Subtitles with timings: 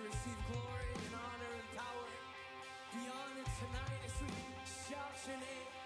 [0.00, 2.08] to receive glory and honor and power.
[2.92, 4.32] Be honored tonight as we
[4.88, 5.79] shout your name.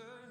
[0.00, 0.27] Answered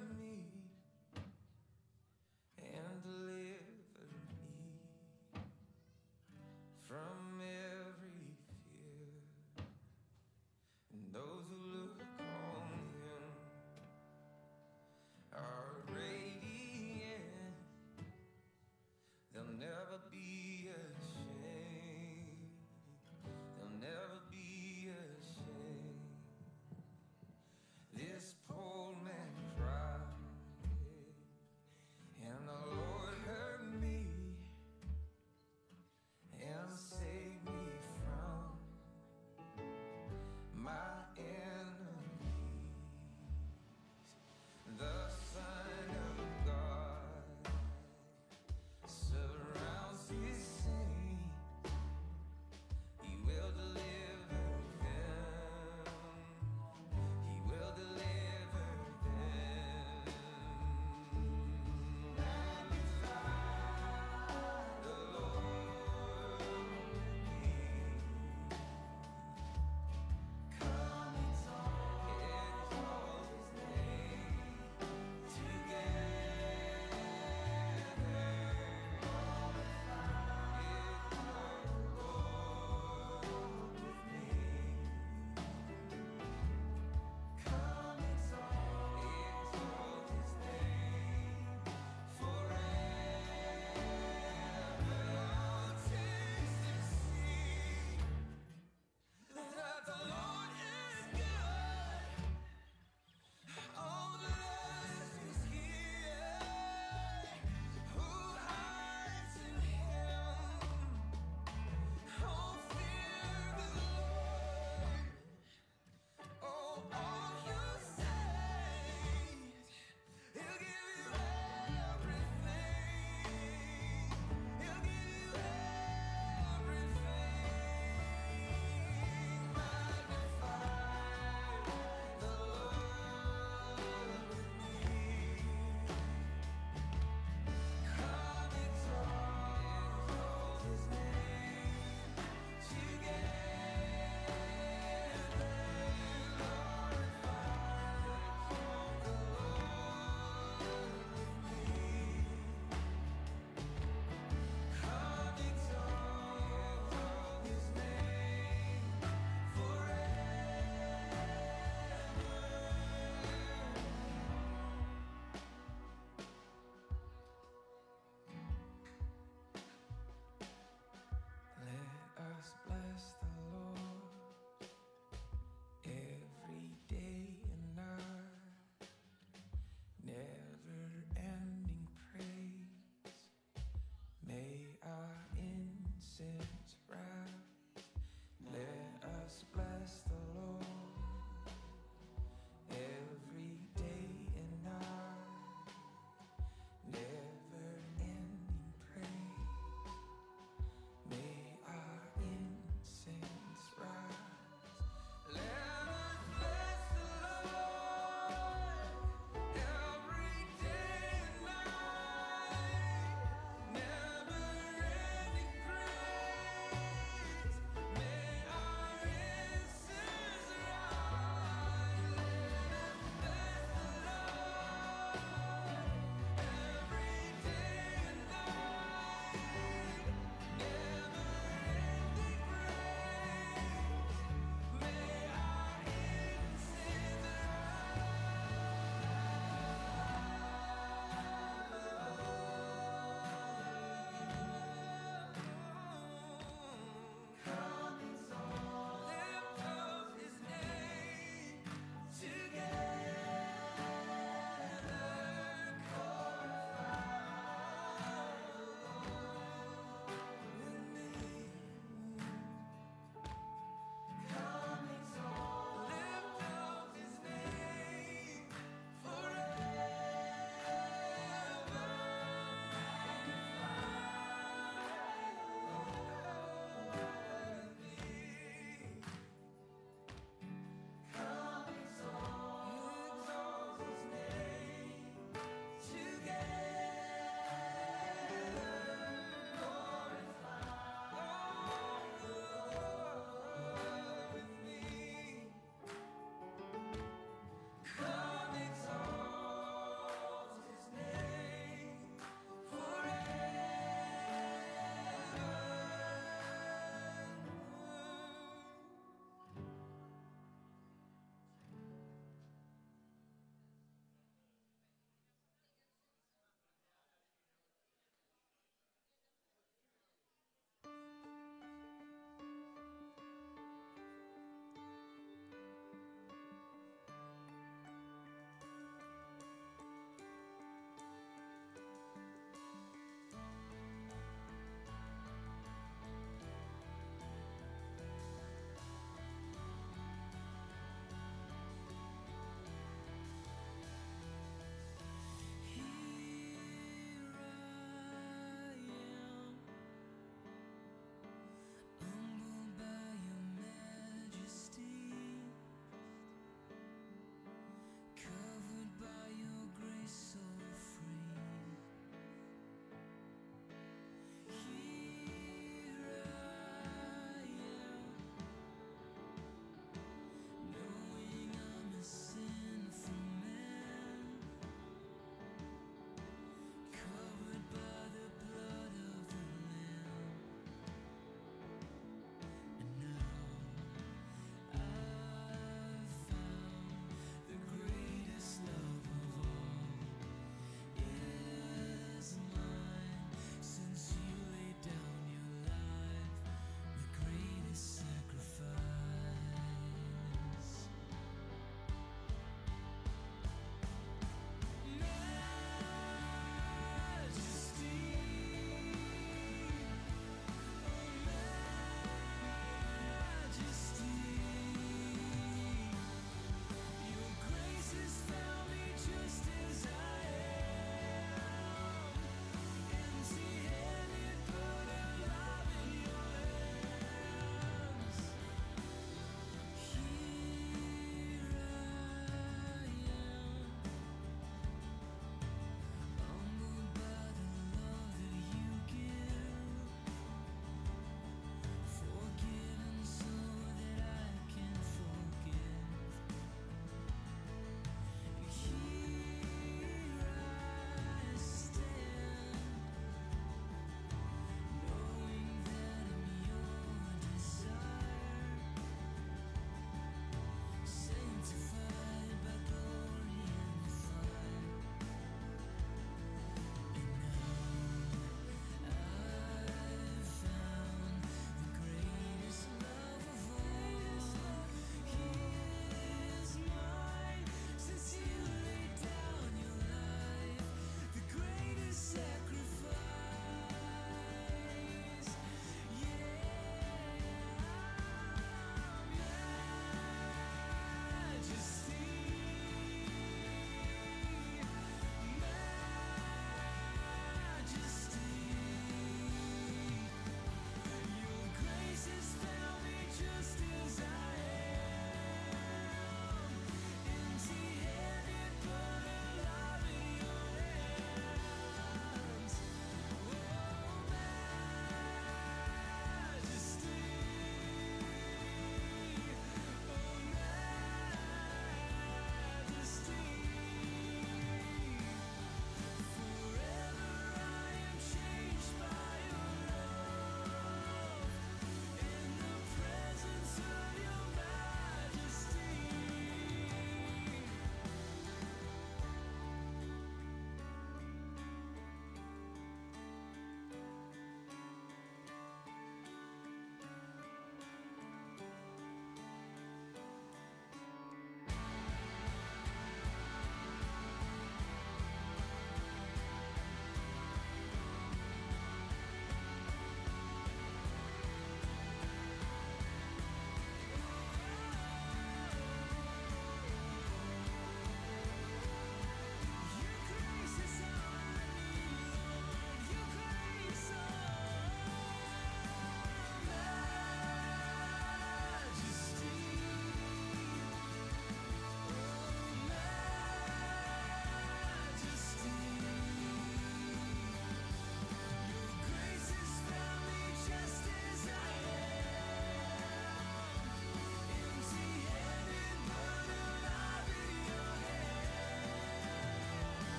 [186.17, 186.56] sin.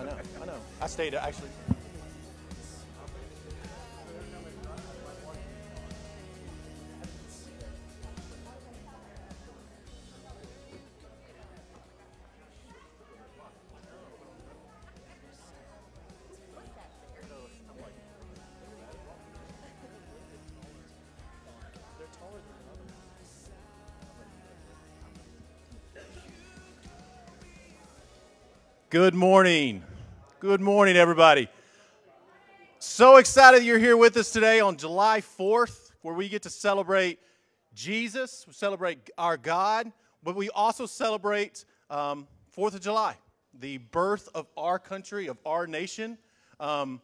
[0.00, 0.56] I know, I know.
[0.80, 1.50] I stayed actually.
[28.88, 29.84] Good morning.
[30.40, 31.50] Good morning, everybody.
[32.78, 37.18] So excited you're here with us today on July 4th, where we get to celebrate
[37.74, 42.26] Jesus, we celebrate our God, but we also celebrate um,
[42.56, 43.16] 4th of July,
[43.52, 46.16] the birth of our country, of our nation.
[46.58, 47.02] Um,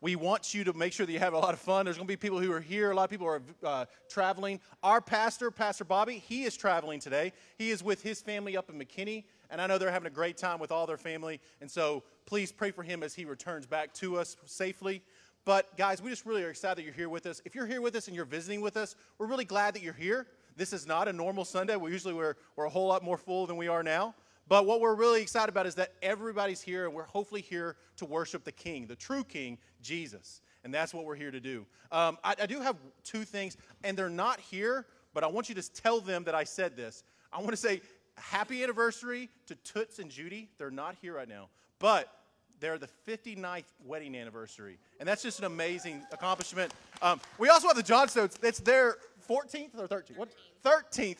[0.00, 1.84] we want you to make sure that you have a lot of fun.
[1.84, 2.92] There's going to be people who are here.
[2.92, 4.60] A lot of people are uh, traveling.
[4.82, 7.34] Our pastor, Pastor Bobby, he is traveling today.
[7.58, 10.36] He is with his family up in McKinney, and I know they're having a great
[10.36, 11.40] time with all their family.
[11.60, 15.02] And so please pray for him as he returns back to us safely.
[15.44, 17.40] But guys, we just really are excited that you're here with us.
[17.44, 19.94] If you're here with us and you're visiting with us, we're really glad that you're
[19.94, 20.26] here.
[20.56, 21.76] This is not a normal Sunday.
[21.76, 24.14] We usually we're, we're a whole lot more full than we are now.
[24.48, 28.06] But what we're really excited about is that everybody's here, and we're hopefully here to
[28.06, 30.40] worship the King, the true King, Jesus.
[30.64, 31.66] And that's what we're here to do.
[31.92, 35.54] Um, I, I do have two things, and they're not here, but I want you
[35.54, 37.04] to tell them that I said this.
[37.32, 37.82] I want to say
[38.18, 40.48] happy anniversary to Toots and Judy.
[40.58, 42.12] They're not here right now, but
[42.60, 44.78] they're the 59th wedding anniversary.
[44.98, 46.72] And that's just an amazing accomplishment.
[47.02, 48.36] Um, we also have the Johnstones.
[48.42, 48.96] It's their
[49.28, 50.16] 14th or 13th?
[50.16, 50.30] What?
[50.64, 51.18] 13th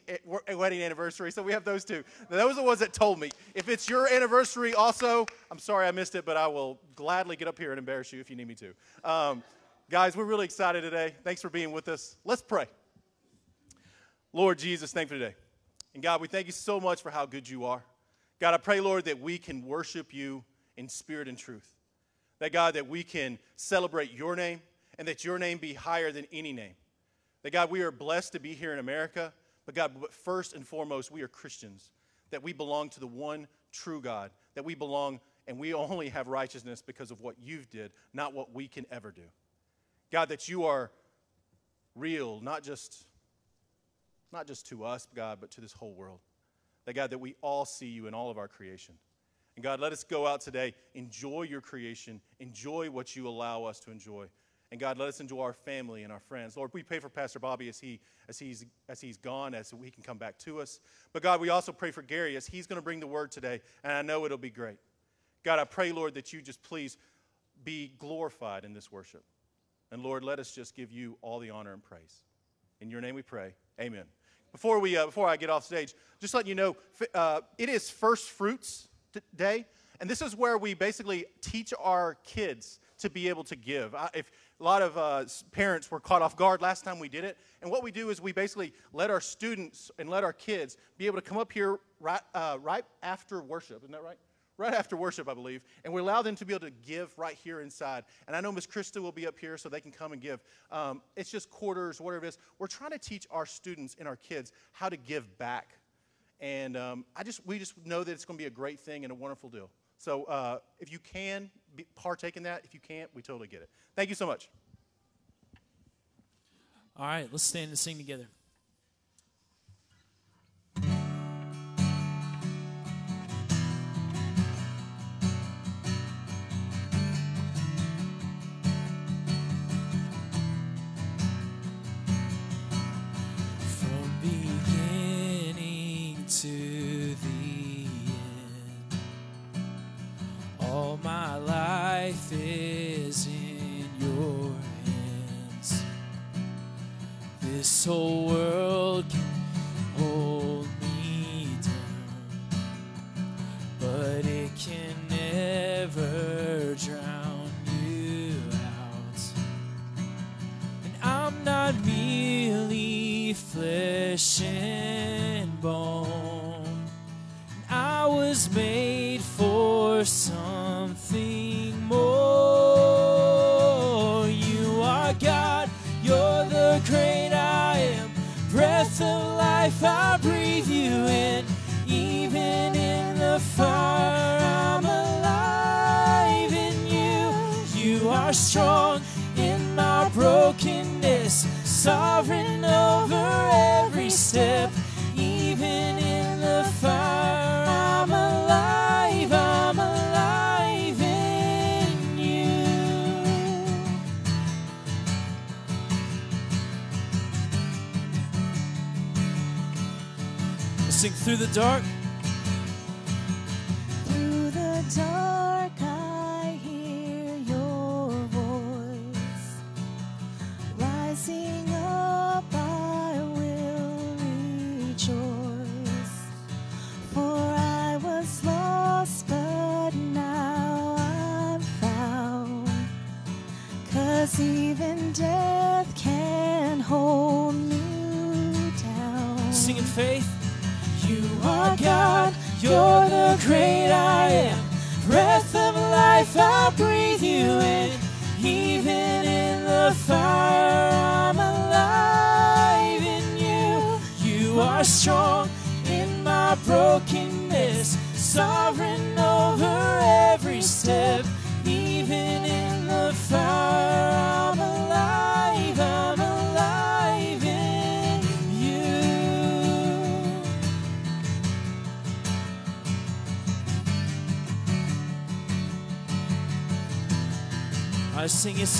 [0.56, 1.30] wedding anniversary.
[1.30, 2.02] So we have those two.
[2.28, 3.30] Those are the ones that told me.
[3.54, 7.48] If it's your anniversary also, I'm sorry I missed it, but I will gladly get
[7.48, 8.74] up here and embarrass you if you need me to.
[9.04, 9.42] Um,
[9.90, 11.14] guys, we're really excited today.
[11.22, 12.16] Thanks for being with us.
[12.24, 12.66] Let's pray.
[14.32, 15.34] Lord Jesus, thank you today.
[15.98, 17.82] And God, we thank you so much for how good you are.
[18.38, 20.44] God, I pray, Lord, that we can worship you
[20.76, 21.68] in spirit and truth.
[22.38, 24.62] That, God, that we can celebrate your name
[24.96, 26.74] and that your name be higher than any name.
[27.42, 29.32] That, God, we are blessed to be here in America,
[29.66, 31.90] but God, but first and foremost, we are Christians.
[32.30, 34.30] That we belong to the one true God.
[34.54, 38.54] That we belong and we only have righteousness because of what you've did, not what
[38.54, 39.22] we can ever do.
[40.12, 40.92] God, that you are
[41.96, 43.07] real, not just,
[44.32, 46.20] not just to us, God, but to this whole world.
[46.84, 48.94] That, God, that we all see you in all of our creation.
[49.56, 53.80] And God, let us go out today, enjoy your creation, enjoy what you allow us
[53.80, 54.26] to enjoy.
[54.70, 56.56] And God, let us enjoy our family and our friends.
[56.56, 59.90] Lord, we pray for Pastor Bobby as, he, as, he's, as he's gone, as he
[59.90, 60.80] can come back to us.
[61.12, 63.60] But God, we also pray for Gary as he's going to bring the word today,
[63.82, 64.76] and I know it'll be great.
[65.42, 66.98] God, I pray, Lord, that you just please
[67.64, 69.24] be glorified in this worship.
[69.90, 72.22] And Lord, let us just give you all the honor and praise.
[72.80, 73.54] In your name we pray.
[73.80, 74.04] Amen.
[74.52, 76.76] Before, we, uh, before I get off stage, just letting you know,
[77.14, 78.88] uh, it is First Fruits
[79.34, 79.66] day.
[80.00, 83.94] And this is where we basically teach our kids to be able to give.
[83.94, 84.30] I, if
[84.60, 87.70] a lot of uh, parents were caught off guard last time we did it, and
[87.70, 91.16] what we do is we basically let our students and let our kids be able
[91.16, 93.78] to come up here right, uh, right after worship.
[93.78, 94.18] Isn't that right?
[94.58, 97.36] Right after worship, I believe, and we allow them to be able to give right
[97.42, 98.02] here inside.
[98.26, 100.40] And I know Miss Krista will be up here so they can come and give.
[100.72, 102.38] Um, it's just quarters, whatever it is.
[102.58, 105.78] We're trying to teach our students and our kids how to give back
[106.40, 109.04] and um, I just, we just know that it's going to be a great thing
[109.04, 109.70] and a wonderful deal.
[109.98, 111.50] So uh, if you can
[111.96, 113.70] partake in that, if you can't, we totally get it.
[113.96, 114.48] Thank you so much.
[116.96, 118.28] All right, let's stand and sing together.
[136.42, 136.77] To
[211.54, 211.82] dark.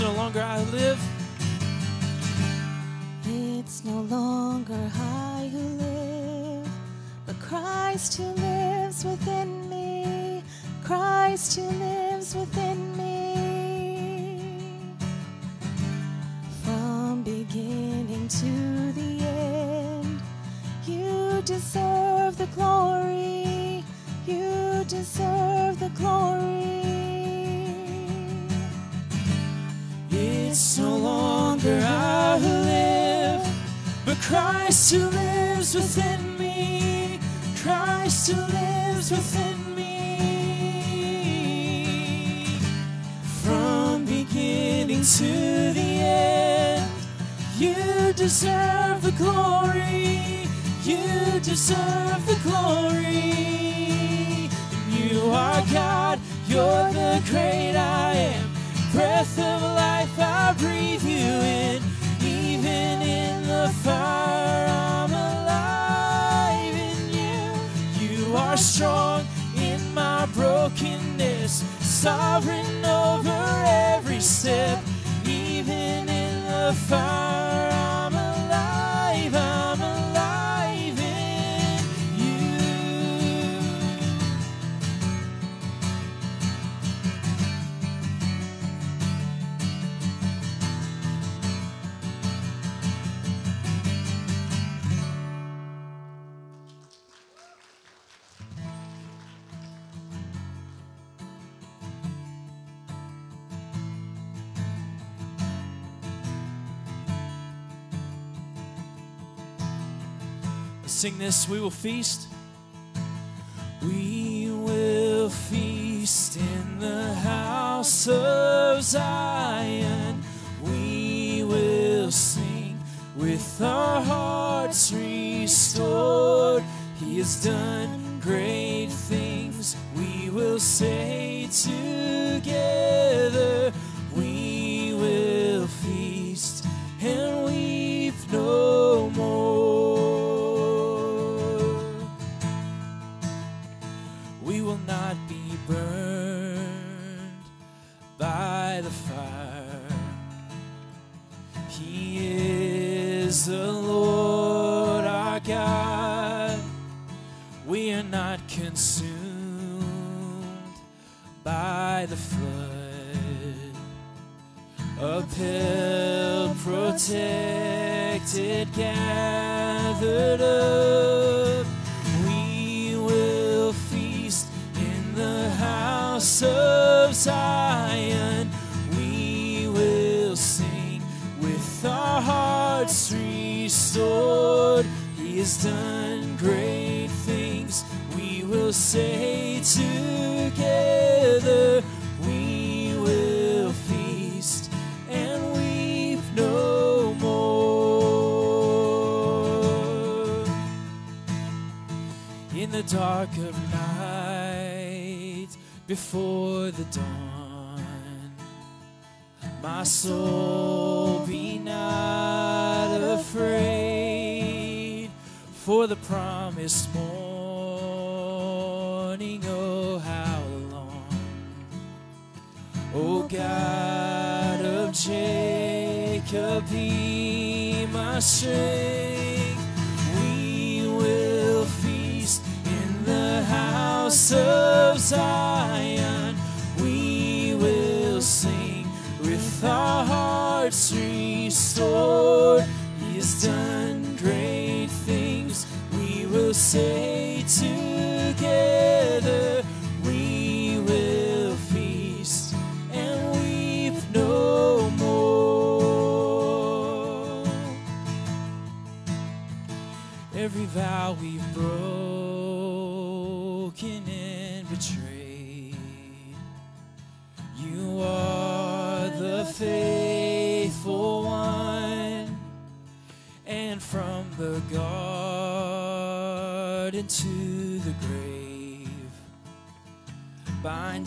[0.01, 1.08] No longer I live,
[34.29, 37.19] Christ who lives within me.
[37.62, 39.88] Christ who lives within me.
[43.43, 46.93] From beginning to the end,
[47.57, 50.47] you deserve the glory.
[50.85, 53.33] You deserve the glory.
[54.91, 58.51] You are God, you're the great I am.
[58.93, 61.68] Breath of life, I breathe you in.
[68.59, 69.25] Strong
[69.57, 74.83] in my brokenness, sovereign over every step.
[75.25, 77.28] Even in the fire,
[110.99, 112.27] Sing this, we will feast.
[113.81, 120.21] We will feast in the house of Zion.
[120.61, 122.81] We will sing
[123.17, 126.65] with our hearts restored.
[126.99, 129.77] He has done great things.
[129.95, 131.98] We will say together,
[167.09, 171.66] protected, gathered up.
[172.27, 178.51] We will feast in the house of Zion.
[178.97, 181.03] We will sing
[181.40, 184.85] with our hearts restored.
[185.16, 187.85] He has done great things.
[188.16, 189.48] We will say
[202.83, 205.49] the dark of night
[205.88, 207.83] before the dawn.
[209.61, 215.11] My soul, be not afraid
[215.55, 217.11] for the promised morning.
[219.49, 221.09] Oh, how long,
[222.95, 229.08] O God of Jacob, be my strength.
[234.33, 236.37] Of Zion,
[236.81, 238.87] we will sing
[239.21, 242.64] with our hearts restored.
[243.01, 245.67] He has done great things.
[245.93, 248.45] We will say together,
[250.05, 252.55] we will feast
[252.93, 256.29] and weep no more.
[260.35, 261.88] Every vow we've broken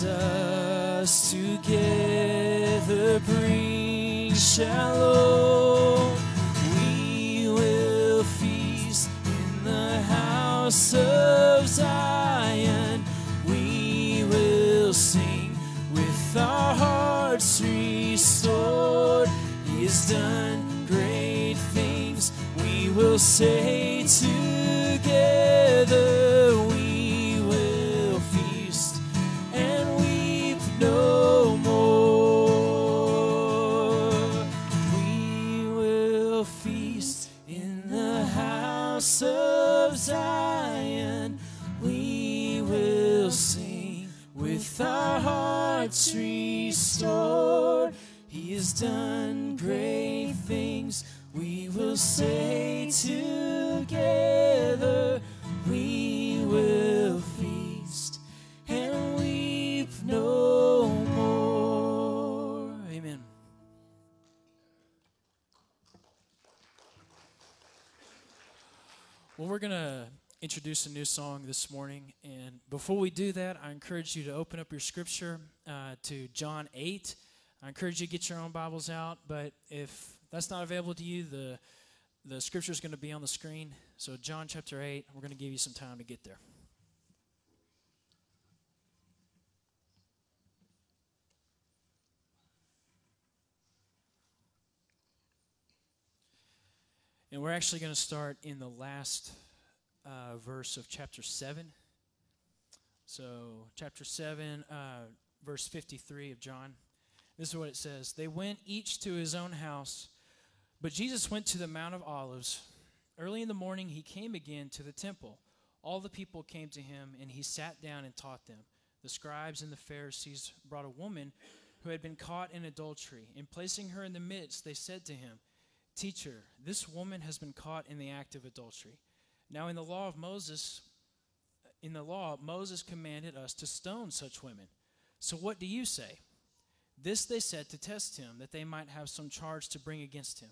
[0.04, 6.18] us together, bring shalom.
[6.76, 13.04] We will feast in the house of Zion.
[13.46, 15.58] We will sing
[15.94, 19.30] with our hearts restored.
[19.66, 22.32] He has done great things.
[22.58, 24.31] We will say together,
[51.92, 52.90] will say
[53.84, 54.00] together,
[55.70, 58.22] we will feast
[58.70, 62.72] and weep no more.
[62.94, 63.22] Amen.
[69.38, 70.08] Well, we're going to
[70.42, 72.14] introduce a new song this morning.
[72.24, 76.30] And before we do that, I encourage you to open up your scripture uh, to
[76.30, 77.16] John 8.
[77.62, 79.18] I encourage you to get your own Bibles out.
[79.28, 81.60] But if that's not available to you, the,
[82.26, 83.74] the scripture is going to be on the screen.
[83.98, 86.38] So, John chapter 8, we're going to give you some time to get there.
[97.32, 99.32] And we're actually going to start in the last
[100.06, 101.72] uh, verse of chapter 7.
[103.06, 104.76] So, chapter 7, uh,
[105.44, 106.74] verse 53 of John.
[107.38, 110.10] This is what it says They went each to his own house,
[110.82, 112.62] but Jesus went to the Mount of Olives.
[113.18, 115.38] Early in the morning, he came again to the temple.
[115.84, 118.60] All the people came to him, and he sat down and taught them.
[119.04, 121.34] The scribes and the Pharisees brought a woman
[121.84, 123.28] who had been caught in adultery.
[123.38, 125.40] And placing her in the midst, they said to him,
[125.96, 129.00] Teacher, this woman has been caught in the act of adultery.
[129.50, 130.82] Now, in the law of Moses,
[131.82, 134.68] in the law, Moses commanded us to stone such women.
[135.20, 136.20] So, what do you say?
[137.02, 140.40] This they said to test him, that they might have some charge to bring against
[140.40, 140.52] him.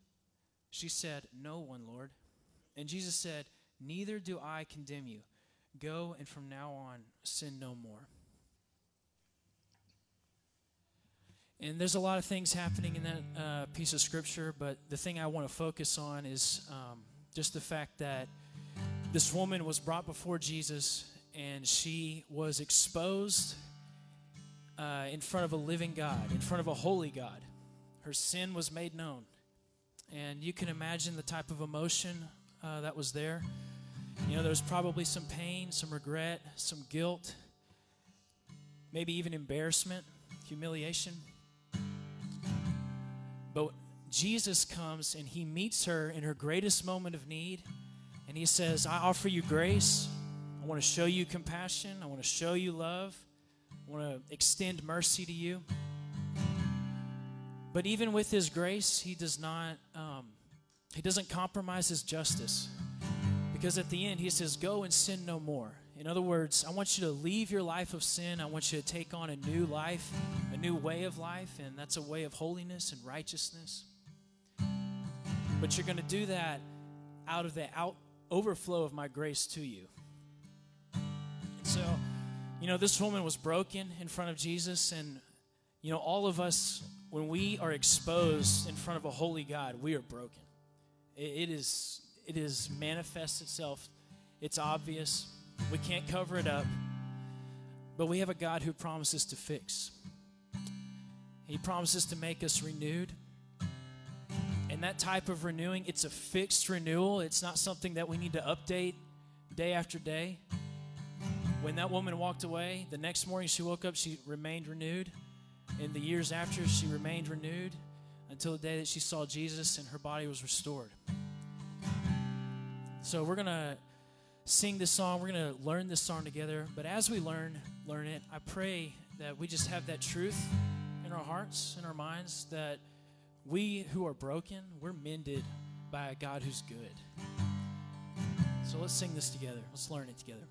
[0.71, 2.11] She said, No one, Lord.
[2.75, 3.45] And Jesus said,
[3.79, 5.19] Neither do I condemn you.
[5.79, 8.07] Go and from now on sin no more.
[11.59, 14.97] And there's a lot of things happening in that uh, piece of scripture, but the
[14.97, 16.99] thing I want to focus on is um,
[17.35, 18.27] just the fact that
[19.13, 21.05] this woman was brought before Jesus
[21.35, 23.55] and she was exposed
[24.79, 27.39] uh, in front of a living God, in front of a holy God.
[28.01, 29.23] Her sin was made known.
[30.13, 32.27] And you can imagine the type of emotion
[32.63, 33.41] uh, that was there.
[34.27, 37.33] You know, there was probably some pain, some regret, some guilt,
[38.91, 40.05] maybe even embarrassment,
[40.47, 41.13] humiliation.
[43.53, 43.69] But
[44.09, 47.63] Jesus comes and he meets her in her greatest moment of need.
[48.27, 50.07] And he says, I offer you grace.
[50.61, 51.91] I want to show you compassion.
[52.03, 53.17] I want to show you love.
[53.71, 55.63] I want to extend mercy to you.
[57.73, 60.27] But even with his grace, he does not, um,
[60.93, 62.67] he doesn't compromise his justice.
[63.53, 65.71] Because at the end, he says, Go and sin no more.
[65.97, 68.41] In other words, I want you to leave your life of sin.
[68.41, 70.11] I want you to take on a new life,
[70.53, 73.83] a new way of life, and that's a way of holiness and righteousness.
[75.61, 76.59] But you're going to do that
[77.27, 77.95] out of the out
[78.31, 79.87] overflow of my grace to you.
[80.93, 81.81] And so
[82.61, 85.19] You know, this woman was broken in front of Jesus, and,
[85.81, 89.81] you know, all of us, when we are exposed in front of a holy God,
[89.81, 90.41] we are broken.
[91.15, 93.87] It, it is, it is manifest itself,
[94.39, 95.27] it's obvious.
[95.71, 96.65] We can't cover it up,
[97.97, 99.91] but we have a God who promises to fix.
[101.45, 103.11] He promises to make us renewed.
[104.69, 107.19] And that type of renewing, it's a fixed renewal.
[107.19, 108.95] It's not something that we need to update
[109.53, 110.39] day after day.
[111.61, 115.11] When that woman walked away, the next morning she woke up, she remained renewed.
[115.81, 117.71] In the years after, she remained renewed
[118.29, 120.91] until the day that she saw Jesus and her body was restored.
[123.01, 123.75] So we're going to
[124.45, 125.19] sing this song.
[125.19, 126.67] We're going to learn this song together.
[126.75, 130.39] But as we learn, learn it, I pray that we just have that truth
[131.03, 132.77] in our hearts, in our minds, that
[133.43, 135.43] we who are broken, we're mended
[135.89, 136.77] by a God who's good.
[138.67, 139.59] So let's sing this together.
[139.71, 140.45] Let's learn it together.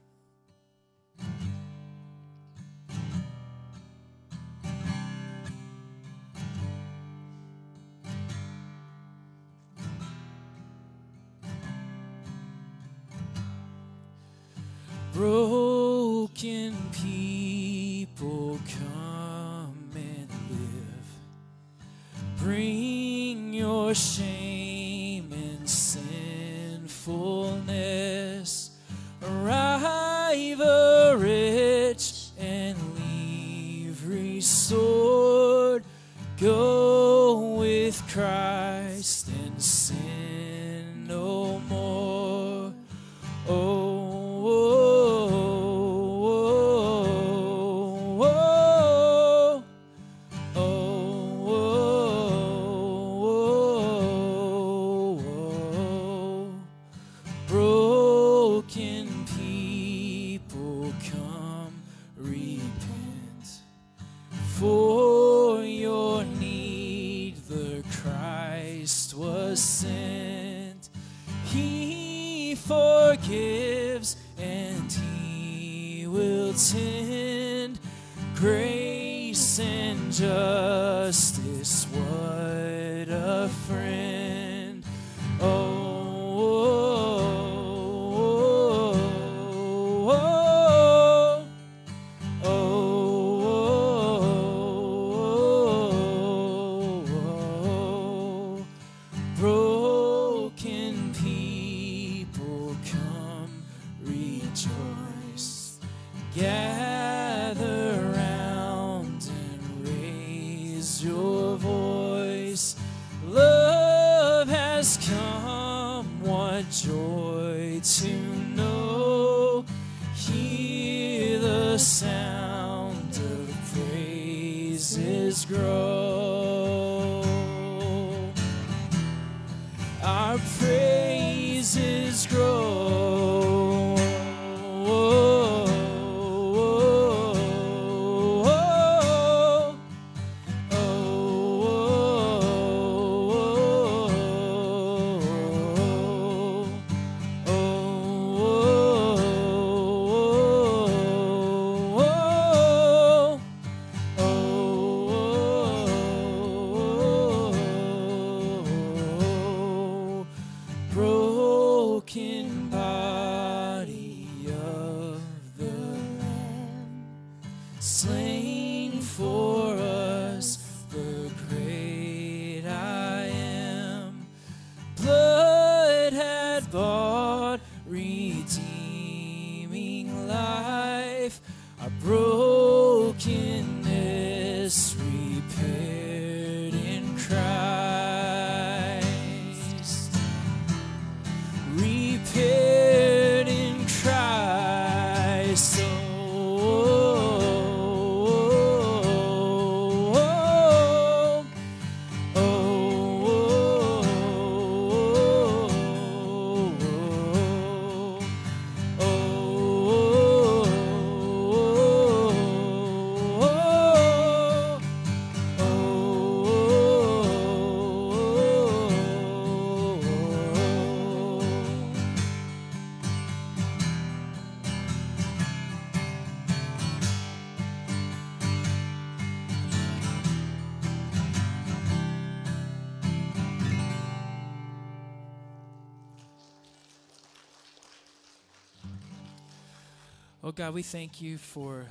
[240.56, 241.86] God, we thank you for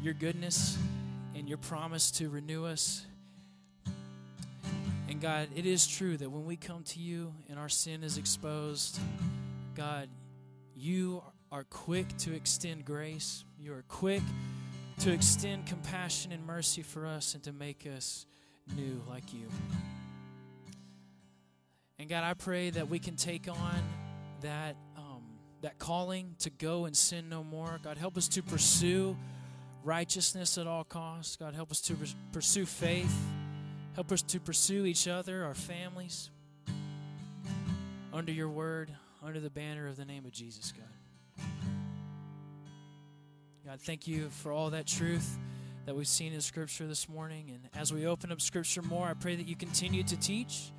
[0.00, 0.78] your goodness
[1.34, 3.04] and your promise to renew us.
[5.08, 8.16] And God, it is true that when we come to you and our sin is
[8.16, 9.00] exposed,
[9.74, 10.08] God,
[10.76, 13.44] you are quick to extend grace.
[13.58, 14.22] You are quick
[15.00, 18.26] to extend compassion and mercy for us and to make us
[18.76, 19.48] new like you.
[21.98, 23.82] And God, I pray that we can take on
[24.42, 25.22] that um,
[25.62, 27.80] that calling to go and sin no more.
[27.82, 29.16] God, help us to pursue
[29.82, 31.34] righteousness at all costs.
[31.34, 31.96] God, help us to
[32.30, 33.12] pursue faith.
[33.96, 36.30] Help us to pursue each other, our families,
[38.12, 38.92] under your word,
[39.24, 41.46] under the banner of the name of Jesus, God.
[43.66, 45.38] God, thank you for all that truth
[45.84, 47.50] that we've seen in Scripture this morning.
[47.52, 50.70] And as we open up Scripture more, I pray that you continue to teach.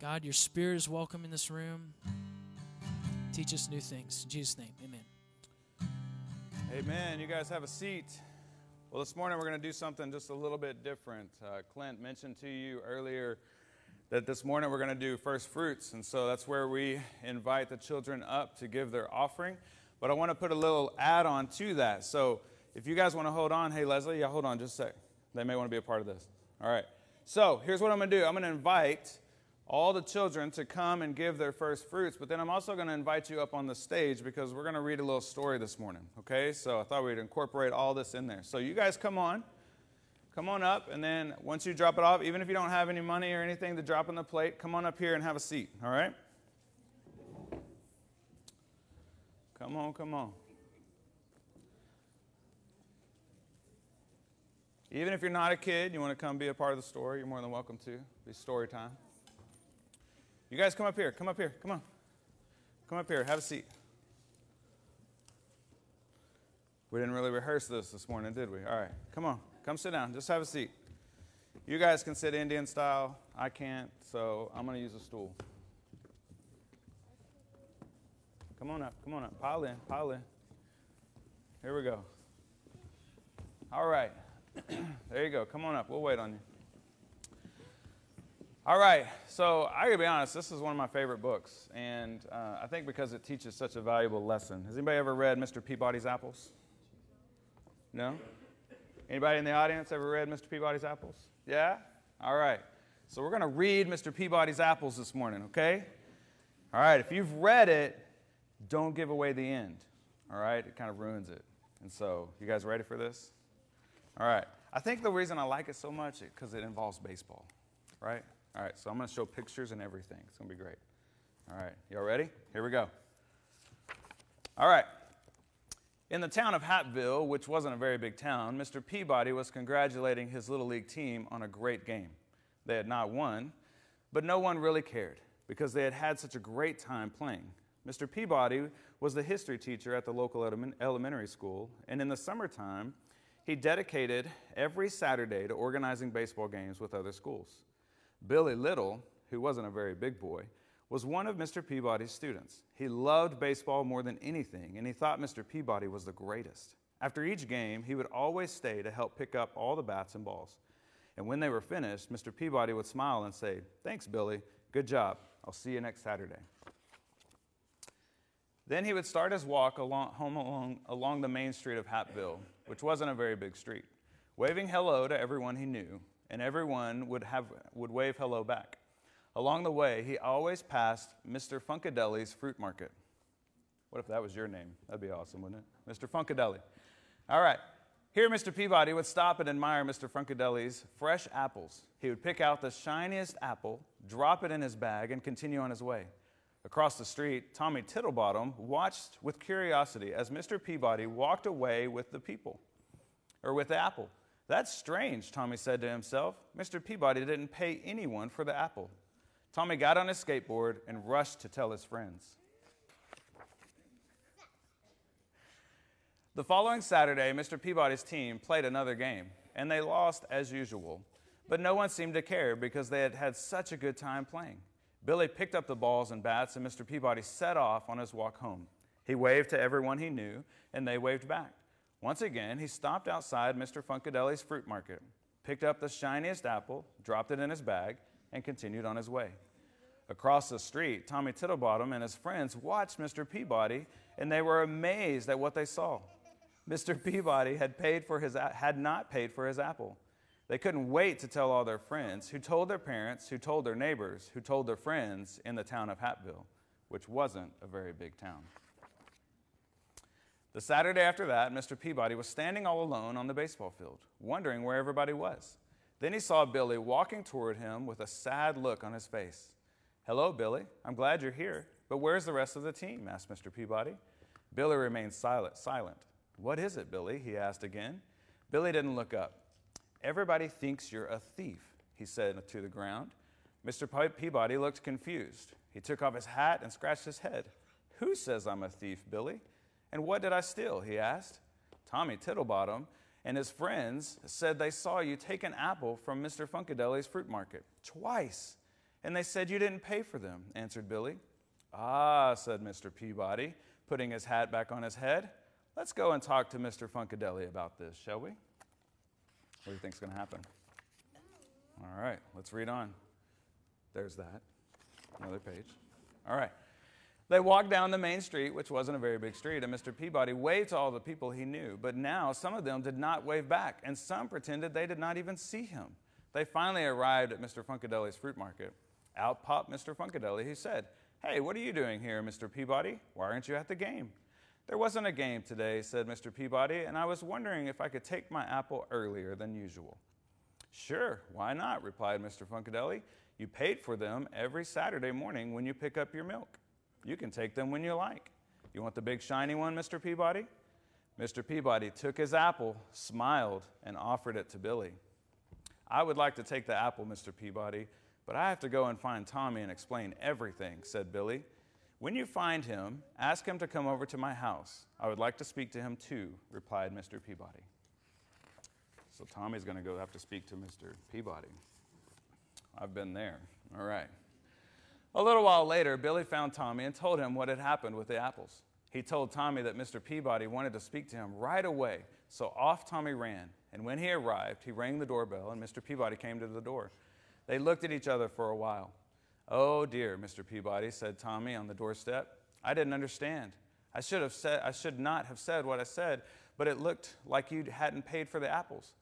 [0.00, 1.92] God, your Spirit is welcome in this room.
[3.32, 4.24] Teach us new things.
[4.24, 5.04] In Jesus' name, amen.
[6.76, 7.20] Amen.
[7.20, 8.06] You guys have a seat.
[8.90, 11.28] Well, this morning we're going to do something just a little bit different.
[11.40, 13.38] Uh, Clint mentioned to you earlier
[14.10, 15.92] that this morning we're going to do first fruits.
[15.92, 19.56] And so that's where we invite the children up to give their offering.
[20.00, 22.04] But I want to put a little add on to that.
[22.04, 22.40] So
[22.74, 24.94] if you guys want to hold on, hey, Leslie, yeah, hold on just a sec.
[25.36, 26.26] They may want to be a part of this.
[26.60, 26.84] All right.
[27.26, 29.20] So here's what I'm going to do I'm going to invite
[29.70, 32.88] all the children to come and give their first fruits, but then I'm also going
[32.88, 35.58] to invite you up on the stage because we're going to read a little story
[35.58, 36.52] this morning, okay?
[36.52, 38.40] So I thought we'd incorporate all this in there.
[38.42, 39.44] So you guys come on.
[40.34, 42.88] Come on up, and then once you drop it off, even if you don't have
[42.88, 45.34] any money or anything to drop on the plate, come on up here and have
[45.34, 46.14] a seat, all right?
[49.58, 50.32] Come on, come on.
[54.92, 56.86] Even if you're not a kid, you want to come be a part of the
[56.86, 57.98] story, you're more than welcome to.
[58.24, 58.90] Be story time.
[60.50, 61.12] You guys come up here.
[61.12, 61.54] Come up here.
[61.62, 61.80] Come on.
[62.88, 63.22] Come up here.
[63.22, 63.64] Have a seat.
[66.90, 68.58] We didn't really rehearse this this morning, did we?
[68.64, 68.90] All right.
[69.12, 69.38] Come on.
[69.64, 70.12] Come sit down.
[70.12, 70.70] Just have a seat.
[71.68, 73.16] You guys can sit Indian style.
[73.38, 75.32] I can't, so I'm going to use a stool.
[78.58, 78.92] Come on up.
[79.04, 79.40] Come on up.
[79.40, 79.76] Pile in.
[79.88, 80.20] Pile in.
[81.62, 82.00] Here we go.
[83.72, 84.10] All right.
[85.10, 85.44] there you go.
[85.44, 85.88] Come on up.
[85.88, 86.38] We'll wait on you.
[88.70, 92.20] All right, so I gotta be honest, this is one of my favorite books, and
[92.30, 94.62] uh, I think because it teaches such a valuable lesson.
[94.64, 95.64] Has anybody ever read Mr.
[95.64, 96.50] Peabody's Apples?
[97.92, 98.16] No?
[99.08, 100.48] Anybody in the audience ever read Mr.
[100.48, 101.16] Peabody's Apples?
[101.48, 101.78] Yeah?
[102.20, 102.60] All right.
[103.08, 104.14] So we're gonna read Mr.
[104.14, 105.82] Peabody's Apples this morning, okay?
[106.72, 107.98] All right, if you've read it,
[108.68, 109.78] don't give away the end,
[110.32, 110.64] all right?
[110.64, 111.44] It kind of ruins it.
[111.82, 113.32] And so, you guys ready for this?
[114.16, 114.44] All right.
[114.72, 117.44] I think the reason I like it so much is because it involves baseball,
[118.00, 118.22] right?
[118.56, 120.18] All right, so I'm going to show pictures and everything.
[120.28, 120.76] It's going to be great.
[121.50, 122.28] All right, y'all ready?
[122.52, 122.88] Here we go.
[124.56, 124.84] All right.
[126.10, 128.84] In the town of Happville, which wasn't a very big town, Mr.
[128.84, 132.10] Peabody was congratulating his Little League team on a great game.
[132.66, 133.52] They had not won,
[134.12, 137.46] but no one really cared because they had had such a great time playing.
[137.88, 138.10] Mr.
[138.10, 138.62] Peabody
[138.98, 140.44] was the history teacher at the local
[140.80, 142.92] elementary school, and in the summertime,
[143.46, 147.62] he dedicated every Saturday to organizing baseball games with other schools.
[148.26, 150.44] Billy Little, who wasn't a very big boy,
[150.88, 151.66] was one of Mr.
[151.66, 152.62] Peabody's students.
[152.74, 155.46] He loved baseball more than anything, and he thought Mr.
[155.46, 156.74] Peabody was the greatest.
[157.00, 160.24] After each game, he would always stay to help pick up all the bats and
[160.24, 160.58] balls.
[161.16, 162.34] And when they were finished, Mr.
[162.34, 164.42] Peabody would smile and say, Thanks, Billy.
[164.72, 165.18] Good job.
[165.44, 166.36] I'll see you next Saturday.
[168.66, 172.38] Then he would start his walk along, home along, along the main street of Happville,
[172.66, 173.84] which wasn't a very big street,
[174.36, 176.00] waving hello to everyone he knew
[176.30, 178.78] and everyone would, have, would wave hello back.
[179.36, 181.60] Along the way, he always passed Mr.
[181.60, 182.90] Funkadeli's fruit market.
[183.90, 184.72] What if that was your name?
[184.88, 185.90] That'd be awesome, wouldn't it?
[185.90, 186.08] Mr.
[186.08, 186.58] Funkadeli.
[187.28, 187.58] All right.
[188.12, 188.54] Here, Mr.
[188.54, 190.10] Peabody would stop and admire Mr.
[190.10, 191.84] Funkadeli's fresh apples.
[192.00, 195.70] He would pick out the shiniest apple, drop it in his bag, and continue on
[195.70, 196.06] his way.
[196.64, 200.62] Across the street, Tommy Tittlebottom watched with curiosity as Mr.
[200.62, 202.60] Peabody walked away with the people,
[203.42, 204.08] or with the apple.
[204.50, 206.34] That's strange, Tommy said to himself.
[206.58, 206.84] Mr.
[206.84, 208.90] Peabody didn't pay anyone for the apple.
[209.52, 212.24] Tommy got on his skateboard and rushed to tell his friends.
[216.34, 217.62] The following Saturday, Mr.
[217.62, 221.00] Peabody's team played another game, and they lost as usual.
[221.48, 224.58] But no one seemed to care because they had had such a good time playing.
[225.04, 226.84] Billy picked up the balls and bats, and Mr.
[226.84, 228.66] Peabody set off on his walk home.
[229.04, 230.42] He waved to everyone he knew,
[230.74, 231.52] and they waved back.
[232.02, 233.82] Once again, he stopped outside Mr.
[233.82, 235.02] Funkadeli's fruit market,
[235.44, 237.96] picked up the shiniest apple, dropped it in his bag,
[238.32, 239.30] and continued on his way.
[240.08, 243.28] Across the street, Tommy Tittlebottom and his friends watched Mr.
[243.28, 243.86] Peabody,
[244.18, 246.00] and they were amazed at what they saw.
[246.68, 247.02] Mr.
[247.02, 249.96] Peabody had, paid for his, had not paid for his apple.
[250.48, 253.76] They couldn't wait to tell all their friends, who told their parents, who told their
[253.76, 256.44] neighbors, who told their friends in the town of Happville,
[256.88, 258.42] which wasn't a very big town.
[260.52, 261.78] The Saturday after that, Mr.
[261.78, 265.56] Peabody was standing all alone on the baseball field, wondering where everybody was.
[266.00, 269.50] Then he saw Billy walking toward him with a sad look on his face.
[270.06, 270.62] Hello, Billy.
[270.84, 271.68] I'm glad you're here.
[271.88, 273.06] But where's the rest of the team?
[273.08, 273.52] asked Mr.
[273.52, 273.92] Peabody.
[274.54, 275.56] Billy remained silent.
[275.56, 275.98] silent.
[276.36, 277.20] What is it, Billy?
[277.24, 278.00] he asked again.
[278.50, 279.40] Billy didn't look up.
[280.02, 281.62] Everybody thinks you're a thief,
[281.94, 283.10] he said to the ground.
[283.66, 284.16] Mr.
[284.16, 285.52] Peabody looked confused.
[285.72, 287.44] He took off his hat and scratched his head.
[287.98, 289.40] Who says I'm a thief, Billy?
[289.92, 290.80] And what did I steal?
[290.80, 291.40] he asked.
[291.90, 292.86] Tommy Tittlebottom
[293.24, 296.48] and his friends said they saw you take an apple from Mr.
[296.48, 298.56] Funkadeli's fruit market twice.
[299.02, 301.16] And they said you didn't pay for them, answered Billy.
[301.72, 302.94] Ah, said Mr.
[302.94, 303.54] Peabody,
[303.88, 305.30] putting his hat back on his head.
[305.76, 306.88] Let's go and talk to Mr.
[306.88, 308.30] Funkadeli about this, shall we?
[308.30, 310.40] What do you think's going to happen?
[311.82, 312.92] All right, let's read on.
[313.94, 314.42] There's that.
[315.20, 315.66] Another page.
[316.28, 316.50] All right.
[317.30, 319.96] They walked down the main street, which wasn't a very big street, and Mr.
[319.96, 321.78] Peabody waved to all the people he knew.
[321.80, 325.16] But now some of them did not wave back, and some pretended they did not
[325.16, 325.86] even see him.
[326.32, 327.64] They finally arrived at Mr.
[327.64, 328.74] Funkadeli's fruit market.
[329.16, 329.96] Out popped Mr.
[329.96, 330.44] Funkadeli.
[330.44, 330.86] He said,
[331.24, 332.52] Hey, what are you doing here, Mr.
[332.52, 332.98] Peabody?
[333.14, 334.10] Why aren't you at the game?
[334.66, 336.34] There wasn't a game today, said Mr.
[336.34, 339.98] Peabody, and I was wondering if I could take my apple earlier than usual.
[340.72, 341.84] Sure, why not?
[341.84, 342.44] replied Mr.
[342.44, 343.02] Funkadeli.
[343.38, 346.59] You paid for them every Saturday morning when you pick up your milk.
[347.04, 348.30] You can take them when you like.
[348.74, 350.00] You want the big shiny one, Mr.
[350.00, 350.46] Peabody?
[351.20, 351.46] Mr.
[351.46, 354.92] Peabody took his apple, smiled, and offered it to Billy.
[355.88, 357.34] I would like to take the apple, Mr.
[357.34, 357.88] Peabody,
[358.26, 361.42] but I have to go and find Tommy and explain everything, said Billy.
[361.98, 364.86] When you find him, ask him to come over to my house.
[364.98, 367.22] I would like to speak to him too, replied Mr.
[367.22, 367.60] Peabody.
[369.10, 370.94] So Tommy's going to go have to speak to Mr.
[371.12, 371.48] Peabody.
[372.78, 373.38] I've been there.
[373.76, 374.08] All right.
[375.14, 378.16] A little while later, Billy found Tommy and told him what had happened with the
[378.16, 378.62] apples.
[378.90, 380.02] He told Tommy that Mr.
[380.02, 383.50] Peabody wanted to speak to him right away, so off Tommy ran.
[383.72, 385.82] And when he arrived, he rang the doorbell, and Mr.
[385.82, 386.90] Peabody came to the door.
[387.46, 388.92] They looked at each other for a while.
[389.48, 390.46] Oh dear, Mr.
[390.46, 392.28] Peabody, said Tommy on the doorstep.
[392.62, 393.52] I didn't understand.
[393.94, 396.22] I should, have said, I should not have said what I said,
[396.56, 398.92] but it looked like you hadn't paid for the apples.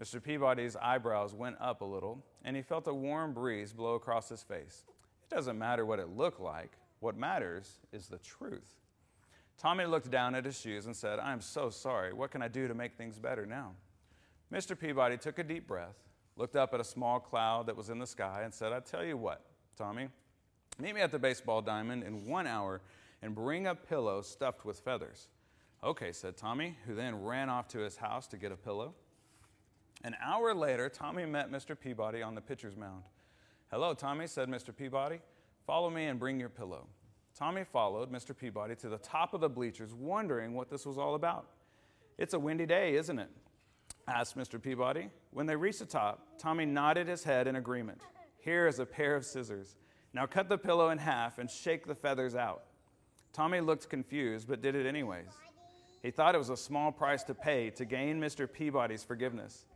[0.00, 0.22] Mr.
[0.22, 4.42] Peabody's eyebrows went up a little, and he felt a warm breeze blow across his
[4.42, 4.84] face.
[5.30, 6.72] It doesn't matter what it looked like.
[7.00, 8.74] What matters is the truth.
[9.58, 12.12] Tommy looked down at his shoes and said, I am so sorry.
[12.12, 13.72] What can I do to make things better now?
[14.52, 14.78] Mr.
[14.78, 15.96] Peabody took a deep breath,
[16.36, 19.04] looked up at a small cloud that was in the sky, and said, I tell
[19.04, 19.44] you what,
[19.76, 20.08] Tommy,
[20.78, 22.80] meet me at the baseball diamond in one hour
[23.20, 25.28] and bring a pillow stuffed with feathers.
[25.84, 28.94] Okay, said Tommy, who then ran off to his house to get a pillow.
[30.04, 31.78] An hour later, Tommy met Mr.
[31.78, 33.02] Peabody on the pitcher's mound.
[33.70, 34.74] Hello, Tommy, said Mr.
[34.74, 35.20] Peabody.
[35.66, 36.86] Follow me and bring your pillow.
[37.38, 38.34] Tommy followed Mr.
[38.34, 41.48] Peabody to the top of the bleachers, wondering what this was all about.
[42.16, 43.28] It's a windy day, isn't it?
[44.08, 44.60] asked Mr.
[44.60, 45.10] Peabody.
[45.32, 48.00] When they reached the top, Tommy nodded his head in agreement.
[48.40, 49.76] Here is a pair of scissors.
[50.14, 52.62] Now cut the pillow in half and shake the feathers out.
[53.34, 55.28] Tommy looked confused, but did it anyways.
[56.02, 58.50] He thought it was a small price to pay to gain Mr.
[58.50, 59.66] Peabody's forgiveness.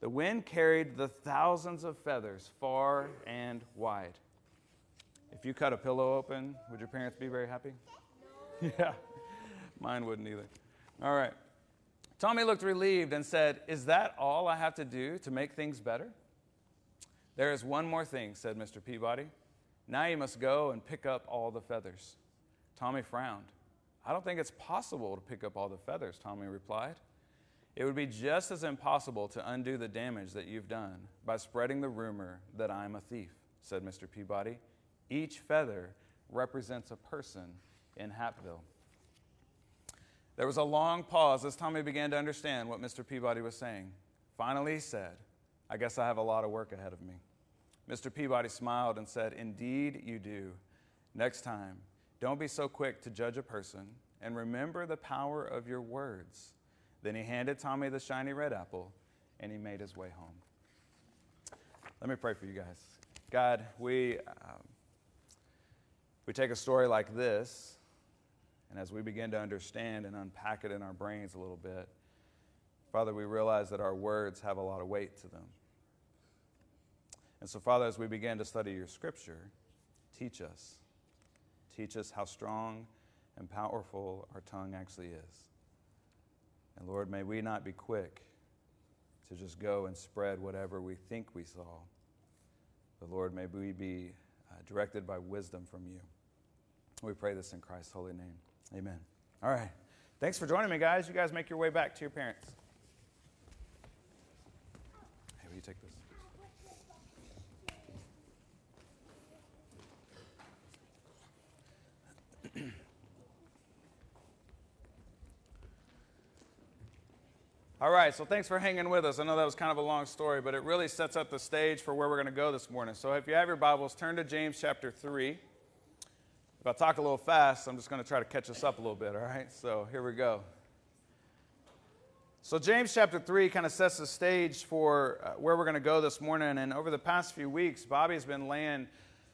[0.00, 4.18] The wind carried the thousands of feathers far and wide.
[5.32, 7.72] If you cut a pillow open, would your parents be very happy?
[8.78, 8.92] Yeah,
[9.80, 10.44] mine wouldn't either.
[11.02, 11.32] All right.
[12.18, 15.80] Tommy looked relieved and said, Is that all I have to do to make things
[15.80, 16.08] better?
[17.36, 18.84] There is one more thing, said Mr.
[18.84, 19.30] Peabody.
[19.88, 22.16] Now you must go and pick up all the feathers.
[22.78, 23.46] Tommy frowned.
[24.04, 26.96] I don't think it's possible to pick up all the feathers, Tommy replied.
[27.76, 31.80] It would be just as impossible to undo the damage that you've done by spreading
[31.80, 33.30] the rumor that I'm a thief,
[33.62, 34.10] said Mr.
[34.10, 34.58] Peabody.
[35.08, 35.94] Each feather
[36.28, 37.46] represents a person
[37.96, 38.60] in Happville.
[40.36, 43.06] There was a long pause as Tommy began to understand what Mr.
[43.06, 43.92] Peabody was saying.
[44.36, 45.12] Finally, he said,
[45.68, 47.14] I guess I have a lot of work ahead of me.
[47.88, 48.12] Mr.
[48.12, 50.52] Peabody smiled and said, Indeed, you do.
[51.14, 51.76] Next time,
[52.20, 53.86] don't be so quick to judge a person
[54.22, 56.54] and remember the power of your words.
[57.02, 58.92] Then he handed Tommy the shiny red apple
[59.40, 60.34] and he made his way home.
[62.00, 62.80] Let me pray for you guys.
[63.30, 64.62] God, we, um,
[66.26, 67.78] we take a story like this,
[68.70, 71.88] and as we begin to understand and unpack it in our brains a little bit,
[72.90, 75.44] Father, we realize that our words have a lot of weight to them.
[77.40, 79.50] And so, Father, as we begin to study your scripture,
[80.18, 80.76] teach us.
[81.74, 82.86] Teach us how strong
[83.38, 85.49] and powerful our tongue actually is.
[86.80, 88.22] And Lord, may we not be quick
[89.28, 91.78] to just go and spread whatever we think we saw.
[92.98, 94.12] But Lord, may we be
[94.50, 96.00] uh, directed by wisdom from you.
[97.02, 98.34] We pray this in Christ's holy name.
[98.76, 98.98] Amen.
[99.42, 99.70] All right.
[100.18, 101.06] Thanks for joining me, guys.
[101.06, 102.46] You guys make your way back to your parents.
[105.38, 105.99] Hey, will you take this?
[117.82, 119.20] All right, so thanks for hanging with us.
[119.20, 121.38] I know that was kind of a long story, but it really sets up the
[121.38, 122.94] stage for where we're going to go this morning.
[122.94, 125.30] So if you have your Bibles, turn to James chapter 3.
[125.30, 128.76] If I talk a little fast, I'm just going to try to catch us up
[128.80, 129.50] a little bit, all right?
[129.50, 130.42] So here we go.
[132.42, 135.80] So, James chapter 3 kind of sets the stage for uh, where we're going to
[135.80, 136.58] go this morning.
[136.58, 138.88] And over the past few weeks, Bobby's been laying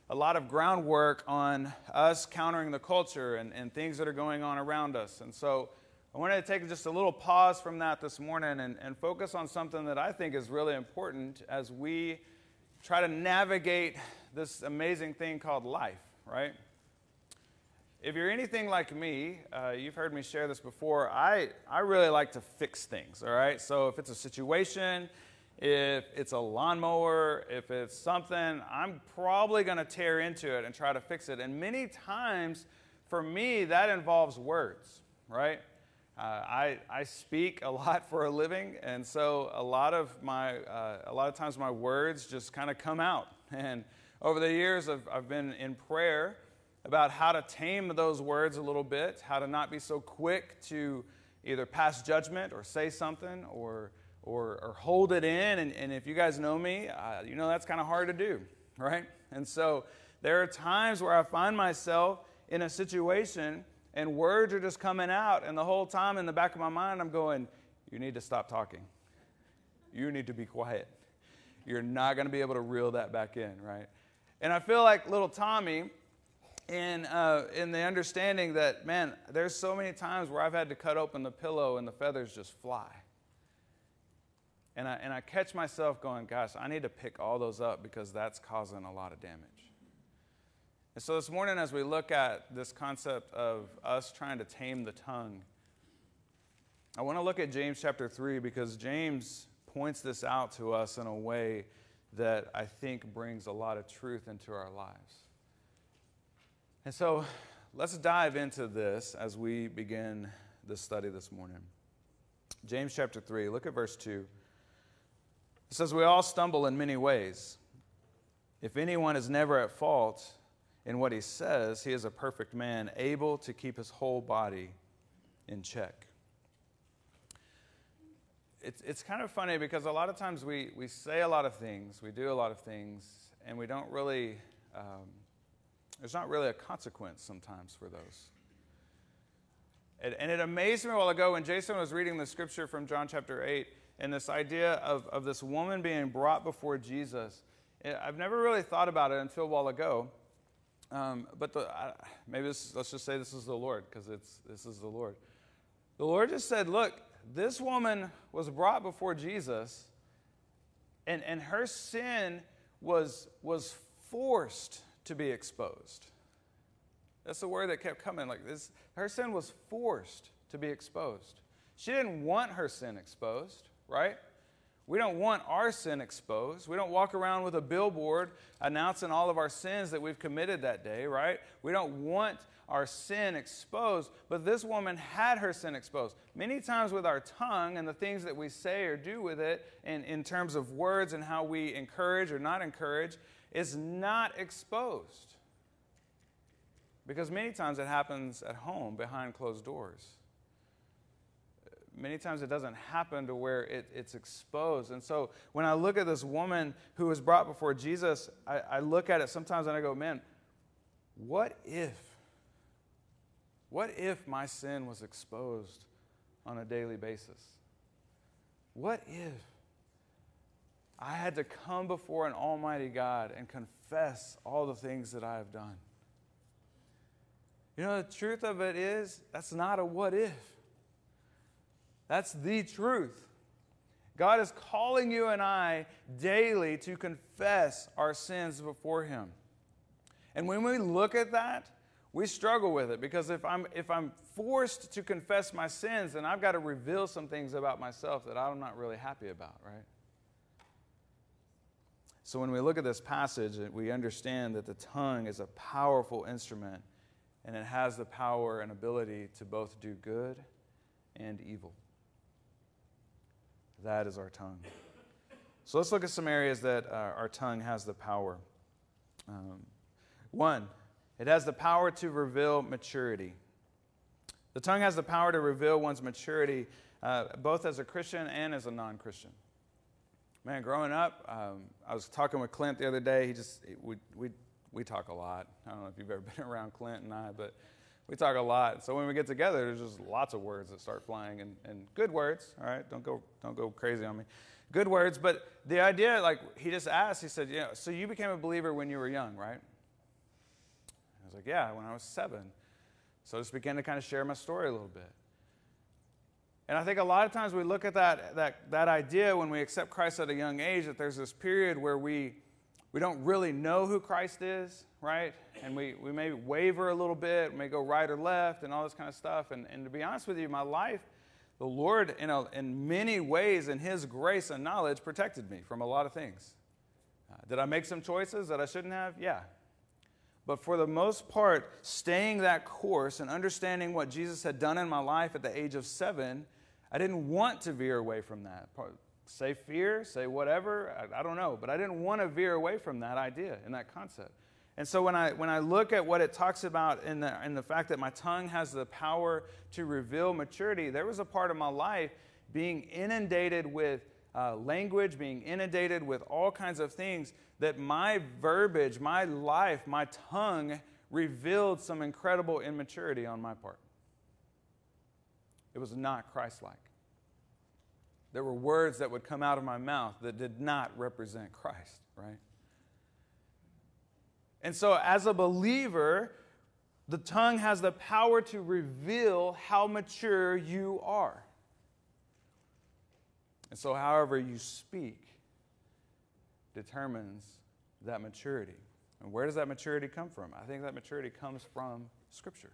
[0.09, 4.45] a lot of groundwork on us countering the culture and, and things that are going
[4.45, 5.21] on around us.
[5.21, 5.71] And so,
[6.17, 9.35] I wanted to take just a little pause from that this morning and, and focus
[9.35, 12.21] on something that I think is really important as we
[12.83, 13.99] try to navigate
[14.35, 16.53] this amazing thing called life, right?
[18.01, 21.11] If you're anything like me, uh, you've heard me share this before.
[21.11, 23.61] I, I really like to fix things, all right?
[23.61, 25.11] So if it's a situation,
[25.59, 30.75] if it's a lawnmower, if it's something, I'm probably going to tear into it and
[30.75, 31.41] try to fix it.
[31.41, 32.65] And many times,
[33.07, 35.61] for me, that involves words, right?
[36.19, 40.59] Uh, I, I speak a lot for a living, and so a lot of my
[40.59, 43.29] uh, a lot of times my words just kind of come out.
[43.53, 43.85] And
[44.23, 46.37] over the years, I've, I've been in prayer
[46.85, 50.61] about how to tame those words a little bit, how to not be so quick
[50.63, 51.05] to
[51.45, 53.93] either pass judgment or say something or,
[54.23, 55.61] or, or hold it in.
[55.61, 58.15] And, and, if you guys know me, uh, you know that's kind of hard to
[58.15, 58.41] do,
[58.79, 59.05] right?
[59.31, 59.85] And so
[60.23, 63.65] there are times where I find myself in a situation
[63.97, 66.69] and words are just coming out, and the whole time in the back of my
[66.69, 67.49] mind, I'm going,
[67.91, 68.83] You need to stop talking.
[69.93, 70.87] You need to be quiet.
[71.65, 73.87] You're not going to be able to reel that back in, right?
[74.41, 75.91] And I feel like little Tommy
[76.69, 80.75] in, uh, in the understanding that, man, there's so many times where I've had to
[80.75, 82.89] cut open the pillow and the feathers just fly.
[84.77, 87.83] And I, and I catch myself going, gosh, I need to pick all those up
[87.83, 89.56] because that's causing a lot of damage.
[90.97, 94.83] And so this morning, as we look at this concept of us trying to tame
[94.83, 95.43] the tongue,
[96.97, 100.97] I want to look at James chapter 3 because James points this out to us
[100.97, 101.67] in a way
[102.15, 105.17] that I think brings a lot of truth into our lives.
[106.87, 107.27] And so
[107.75, 110.31] let's dive into this as we begin
[110.67, 111.61] this study this morning.
[112.65, 114.25] James chapter 3, look at verse 2.
[115.71, 117.59] It says, We all stumble in many ways.
[118.63, 120.27] If anyone is never at fault
[120.87, 124.71] in what he says, he is a perfect man, able to keep his whole body
[125.49, 126.07] in check.
[128.63, 131.45] It's, it's kind of funny because a lot of times we, we say a lot
[131.45, 133.05] of things, we do a lot of things,
[133.45, 134.39] and we don't really.
[134.75, 135.09] Um,
[136.01, 138.31] there's not really a consequence sometimes for those.
[140.01, 142.87] And, and it amazed me a while ago when Jason was reading the scripture from
[142.87, 143.67] John chapter 8
[143.99, 147.45] and this idea of, of this woman being brought before Jesus.
[147.83, 150.11] I've never really thought about it until a while ago.
[150.91, 151.93] Um, but the, uh,
[152.29, 155.17] maybe this, let's just say this is the Lord because it's this is the Lord.
[155.99, 157.01] The Lord just said, "Look,
[157.35, 159.87] this woman was brought before Jesus,
[161.07, 162.41] and, and her sin
[162.81, 163.77] was was
[164.11, 166.07] forced to be exposed.
[167.25, 168.29] That's the word that kept coming.
[168.29, 171.41] Like this, her sin was forced to be exposed.
[171.75, 174.17] She didn't want her sin exposed, right?
[174.87, 176.69] We don't want our sin exposed.
[176.69, 178.31] We don't walk around with a billboard
[178.61, 181.41] announcing all of our sins that we've committed that day, right?
[181.63, 186.15] We don't want our sin exposed, but this woman had her sin exposed.
[186.35, 189.65] Many times with our tongue and the things that we say or do with it,
[189.85, 193.17] in, in terms of words and how we encourage or not encourage,
[193.53, 195.35] is not exposed.
[197.07, 200.05] Because many times it happens at home behind closed doors.
[201.99, 204.91] Many times it doesn't happen to where it, it's exposed.
[204.91, 208.81] And so when I look at this woman who was brought before Jesus, I, I
[208.81, 210.21] look at it sometimes and I go, man,
[211.17, 211.97] what if?
[213.71, 215.87] What if my sin was exposed
[216.45, 217.43] on a daily basis?
[218.75, 219.33] What if?
[220.99, 225.39] I had to come before an almighty God and confess all the things that I
[225.39, 225.77] have done.
[227.77, 230.33] You know, the truth of it is, that's not a what if.
[232.09, 233.27] That's the truth.
[234.17, 235.87] God is calling you and I
[236.21, 239.29] daily to confess our sins before Him.
[240.35, 241.69] And when we look at that,
[242.13, 246.25] we struggle with it because if I'm, if I'm forced to confess my sins, then
[246.25, 249.85] I've got to reveal some things about myself that I'm not really happy about, right?
[252.23, 256.25] So when we look at this passage, we understand that the tongue is a powerful
[256.25, 256.83] instrument
[257.45, 260.37] and it has the power and ability to both do good
[261.17, 261.73] and evil.
[263.87, 264.59] That is our tongue.
[265.65, 268.37] So let's look at some areas that uh, our tongue has the power.
[269.29, 269.61] Um,
[270.33, 270.67] one,
[271.21, 273.35] it has the power to reveal maturity.
[274.55, 276.67] The tongue has the power to reveal one's maturity,
[277.01, 279.31] uh, both as a Christian and as a non Christian.
[280.45, 283.29] Man, growing up, um, I was talking with Clint the other day.
[283.29, 284.31] He just, we, we,
[284.73, 285.47] we talk a lot.
[285.65, 287.55] I don't know if you've ever been around Clint and I, but
[288.09, 288.85] we talk a lot.
[288.85, 291.87] So when we get together, there's just lots of words that start flying and, and
[291.95, 292.55] good words.
[292.61, 294.25] All right, don't go, don't go crazy on me.
[294.73, 298.07] Good words, but the idea, like he just asked, he said, you know, so you
[298.07, 299.59] became a believer when you were young, right?
[299.59, 302.43] I was like, yeah, when I was seven.
[303.25, 305.11] So I just began to kind of share my story a little bit.
[306.69, 309.51] And I think a lot of times we look at that, that, that idea when
[309.51, 312.35] we accept Christ at a young age that there's this period where we,
[312.93, 315.33] we don't really know who Christ is, right?
[315.63, 318.75] And we, we may waver a little bit, we may go right or left, and
[318.75, 319.51] all this kind of stuff.
[319.53, 321.01] And, and to be honest with you, my life,
[321.59, 325.81] the Lord, in, a, in many ways, in His grace and knowledge, protected me from
[325.81, 326.55] a lot of things.
[327.33, 329.15] Uh, did I make some choices that I shouldn't have?
[329.19, 329.41] Yeah.
[330.45, 334.89] But for the most part, staying that course and understanding what Jesus had done in
[334.89, 336.47] my life at the age of seven
[336.93, 338.69] I didn't want to veer away from that.
[339.27, 342.79] Say fear, say whatever, I, I don't know, but I didn't want to veer away
[342.79, 344.31] from that idea and that concept.
[344.79, 347.55] And so when I, when I look at what it talks about in the, in
[347.55, 351.51] the fact that my tongue has the power to reveal maturity, there was a part
[351.51, 352.11] of my life
[352.53, 354.03] being inundated with
[354.35, 360.07] uh, language, being inundated with all kinds of things that my verbiage, my life, my
[360.31, 360.79] tongue
[361.11, 363.79] revealed some incredible immaturity on my part.
[365.75, 366.75] It was not Christ like.
[368.33, 372.03] There were words that would come out of my mouth that did not represent Christ,
[372.17, 372.37] right?
[374.67, 376.33] And so, as a believer,
[377.09, 381.45] the tongue has the power to reveal how mature you are.
[383.71, 385.21] And so, however you speak
[386.75, 387.45] determines
[388.05, 388.75] that maturity.
[389.23, 390.51] And where does that maturity come from?
[390.61, 392.73] I think that maturity comes from Scripture.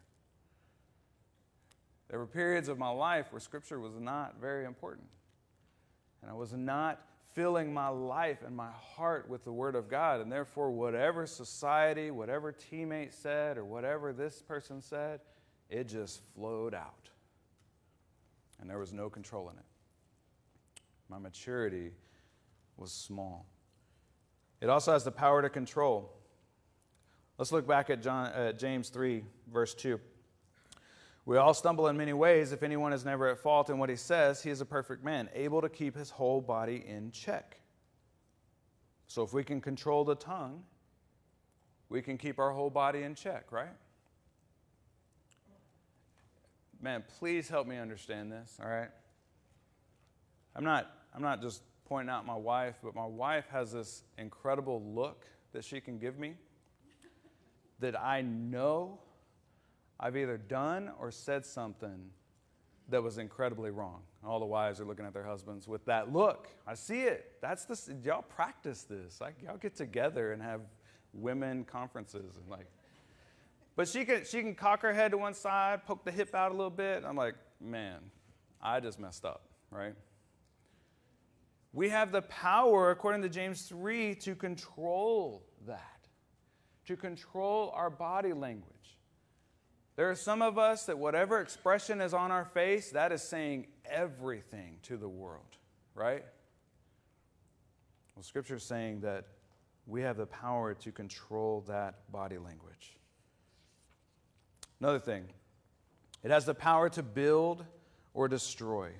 [2.08, 5.08] There were periods of my life where Scripture was not very important.
[6.22, 7.04] And I was not
[7.34, 10.20] filling my life and my heart with the Word of God.
[10.20, 15.20] And therefore, whatever society, whatever teammate said, or whatever this person said,
[15.70, 17.08] it just flowed out.
[18.60, 19.64] And there was no control in it.
[21.08, 21.92] My maturity
[22.76, 23.46] was small.
[24.60, 26.12] It also has the power to control.
[27.38, 29.98] Let's look back at John, uh, James 3, verse 2.
[31.24, 32.50] We all stumble in many ways.
[32.52, 35.28] If anyone is never at fault in what he says, he is a perfect man,
[35.34, 37.60] able to keep his whole body in check.
[39.06, 40.62] So if we can control the tongue,
[41.88, 43.74] we can keep our whole body in check, right?
[46.80, 48.88] Man, please help me understand this, all right?
[50.56, 54.82] I'm not, I'm not just pointing out my wife, but my wife has this incredible
[54.82, 56.34] look that she can give me
[57.78, 58.98] that I know
[60.00, 62.10] I've either done or said something
[62.88, 64.02] that was incredibly wrong.
[64.24, 66.48] All the wives are looking at their husbands with that look.
[66.66, 67.32] I see it.
[67.40, 69.20] That's the y'all practice this.
[69.20, 70.60] Like y'all get together and have
[71.12, 72.66] women conferences and like.
[73.74, 76.50] But she can she can cock her head to one side, poke the hip out
[76.52, 77.04] a little bit.
[77.06, 77.98] I'm like, man,
[78.60, 79.94] I just messed up, right?
[81.72, 86.06] We have the power, according to James 3, to control that,
[86.86, 88.98] to control our body language.
[89.96, 93.66] There are some of us that whatever expression is on our face, that is saying
[93.84, 95.56] everything to the world,
[95.94, 96.24] right?
[98.16, 99.26] Well, Scripture is saying that
[99.86, 102.96] we have the power to control that body language.
[104.80, 105.24] Another thing,
[106.22, 107.64] it has the power to build
[108.14, 108.90] or destroy.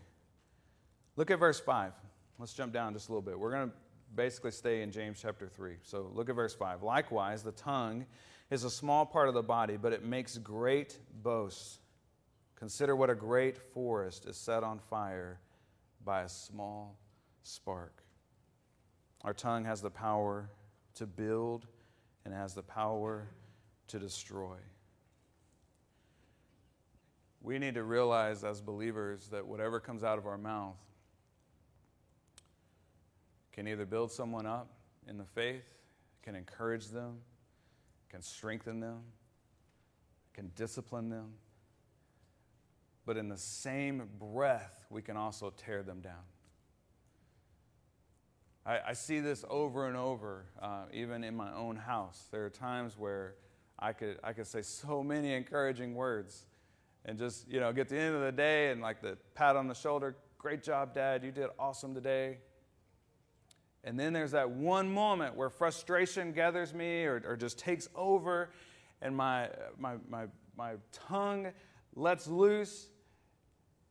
[1.16, 1.92] Look at verse 5.
[2.38, 3.38] Let's jump down just a little bit.
[3.38, 3.74] We're going to
[4.14, 5.76] basically stay in James chapter 3.
[5.82, 6.82] So look at verse 5.
[6.82, 8.06] Likewise, the tongue
[8.52, 11.78] is a small part of the body, but it makes great boasts.
[12.54, 15.40] Consider what a great forest is set on fire
[16.04, 16.98] by a small
[17.42, 18.02] spark.
[19.22, 20.50] Our tongue has the power
[20.96, 21.66] to build
[22.26, 23.26] and has the power
[23.88, 24.58] to destroy.
[27.40, 30.76] We need to realize as believers that whatever comes out of our mouth
[33.50, 34.68] can either build someone up
[35.08, 35.64] in the faith,
[36.22, 37.20] can encourage them,
[38.12, 39.00] can strengthen them,
[40.34, 41.32] can discipline them.
[43.04, 46.22] But in the same breath, we can also tear them down.
[48.64, 52.28] I, I see this over and over, uh, even in my own house.
[52.30, 53.34] There are times where
[53.78, 56.44] I could, I could say so many encouraging words
[57.04, 59.56] and just, you know, get to the end of the day and like the pat
[59.56, 62.38] on the shoulder, great job, Dad, you did awesome today.
[63.84, 68.50] And then there's that one moment where frustration gathers me or, or just takes over,
[69.00, 70.26] and my, my, my,
[70.56, 71.48] my tongue
[71.96, 72.88] lets loose,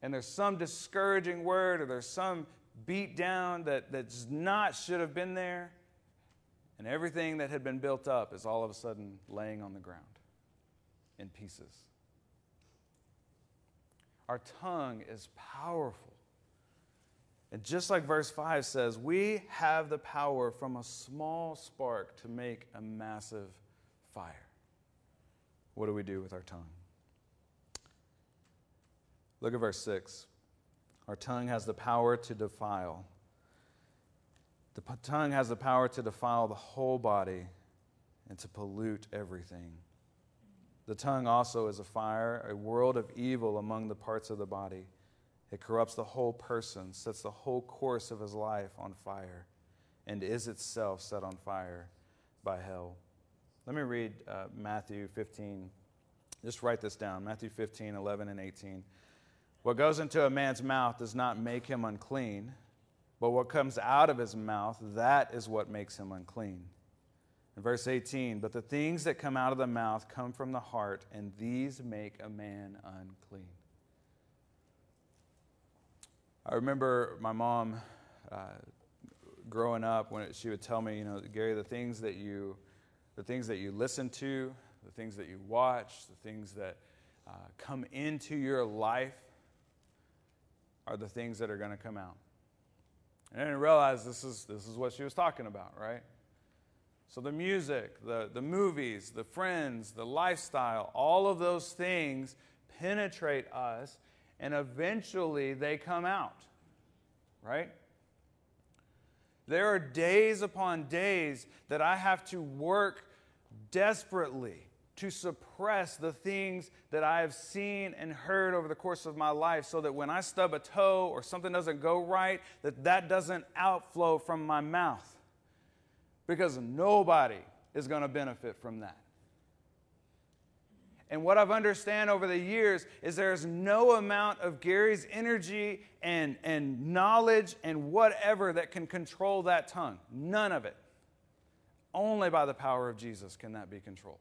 [0.01, 2.47] and there's some discouraging word or there's some
[2.85, 5.71] beat down that that's not should have been there,
[6.79, 9.79] and everything that had been built up is all of a sudden laying on the
[9.79, 10.01] ground
[11.19, 11.75] in pieces.
[14.29, 16.11] Our tongue is powerful.
[17.51, 22.29] And just like verse 5 says, we have the power from a small spark to
[22.29, 23.49] make a massive
[24.13, 24.47] fire.
[25.73, 26.69] What do we do with our tongue?
[29.41, 30.27] Look at verse 6.
[31.07, 33.05] Our tongue has the power to defile.
[34.75, 37.47] The tongue has the power to defile the whole body
[38.29, 39.73] and to pollute everything.
[40.87, 44.45] The tongue also is a fire, a world of evil among the parts of the
[44.45, 44.85] body.
[45.51, 49.47] It corrupts the whole person, sets the whole course of his life on fire,
[50.07, 51.89] and is itself set on fire
[52.43, 52.95] by hell.
[53.67, 55.69] Let me read uh, Matthew 15.
[56.43, 58.83] Just write this down Matthew 15, 11, and 18.
[59.63, 62.53] What goes into a man's mouth does not make him unclean,
[63.19, 66.63] but what comes out of his mouth, that is what makes him unclean.
[67.55, 70.59] In verse 18, but the things that come out of the mouth come from the
[70.59, 73.45] heart, and these make a man unclean.
[76.43, 77.79] I remember my mom
[78.31, 78.37] uh,
[79.47, 82.57] growing up when it, she would tell me, you know, Gary, the things that you,
[83.15, 84.51] the things that you listen to,
[84.83, 86.77] the things that you watch, the things that
[87.27, 89.13] uh, come into your life
[90.87, 92.17] are the things that are going to come out.
[93.31, 96.01] And I didn't realize this is, this is what she was talking about, right?
[97.07, 102.35] So the music, the, the movies, the friends, the lifestyle, all of those things
[102.79, 103.99] penetrate us
[104.41, 106.43] and eventually they come out,
[107.43, 107.69] right?
[109.47, 113.05] There are days upon days that I have to work
[113.69, 114.67] desperately
[114.97, 119.29] to suppress the things that I have seen and heard over the course of my
[119.29, 123.07] life so that when I stub a toe or something doesn't go right that that
[123.07, 125.15] doesn't outflow from my mouth
[126.27, 127.39] because nobody
[127.73, 128.97] is going to benefit from that.
[131.12, 136.38] And what I've understand over the years is there's no amount of Gary's energy and,
[136.41, 139.99] and knowledge and whatever that can control that tongue.
[140.09, 140.78] None of it.
[141.93, 144.20] Only by the power of Jesus can that be controlled.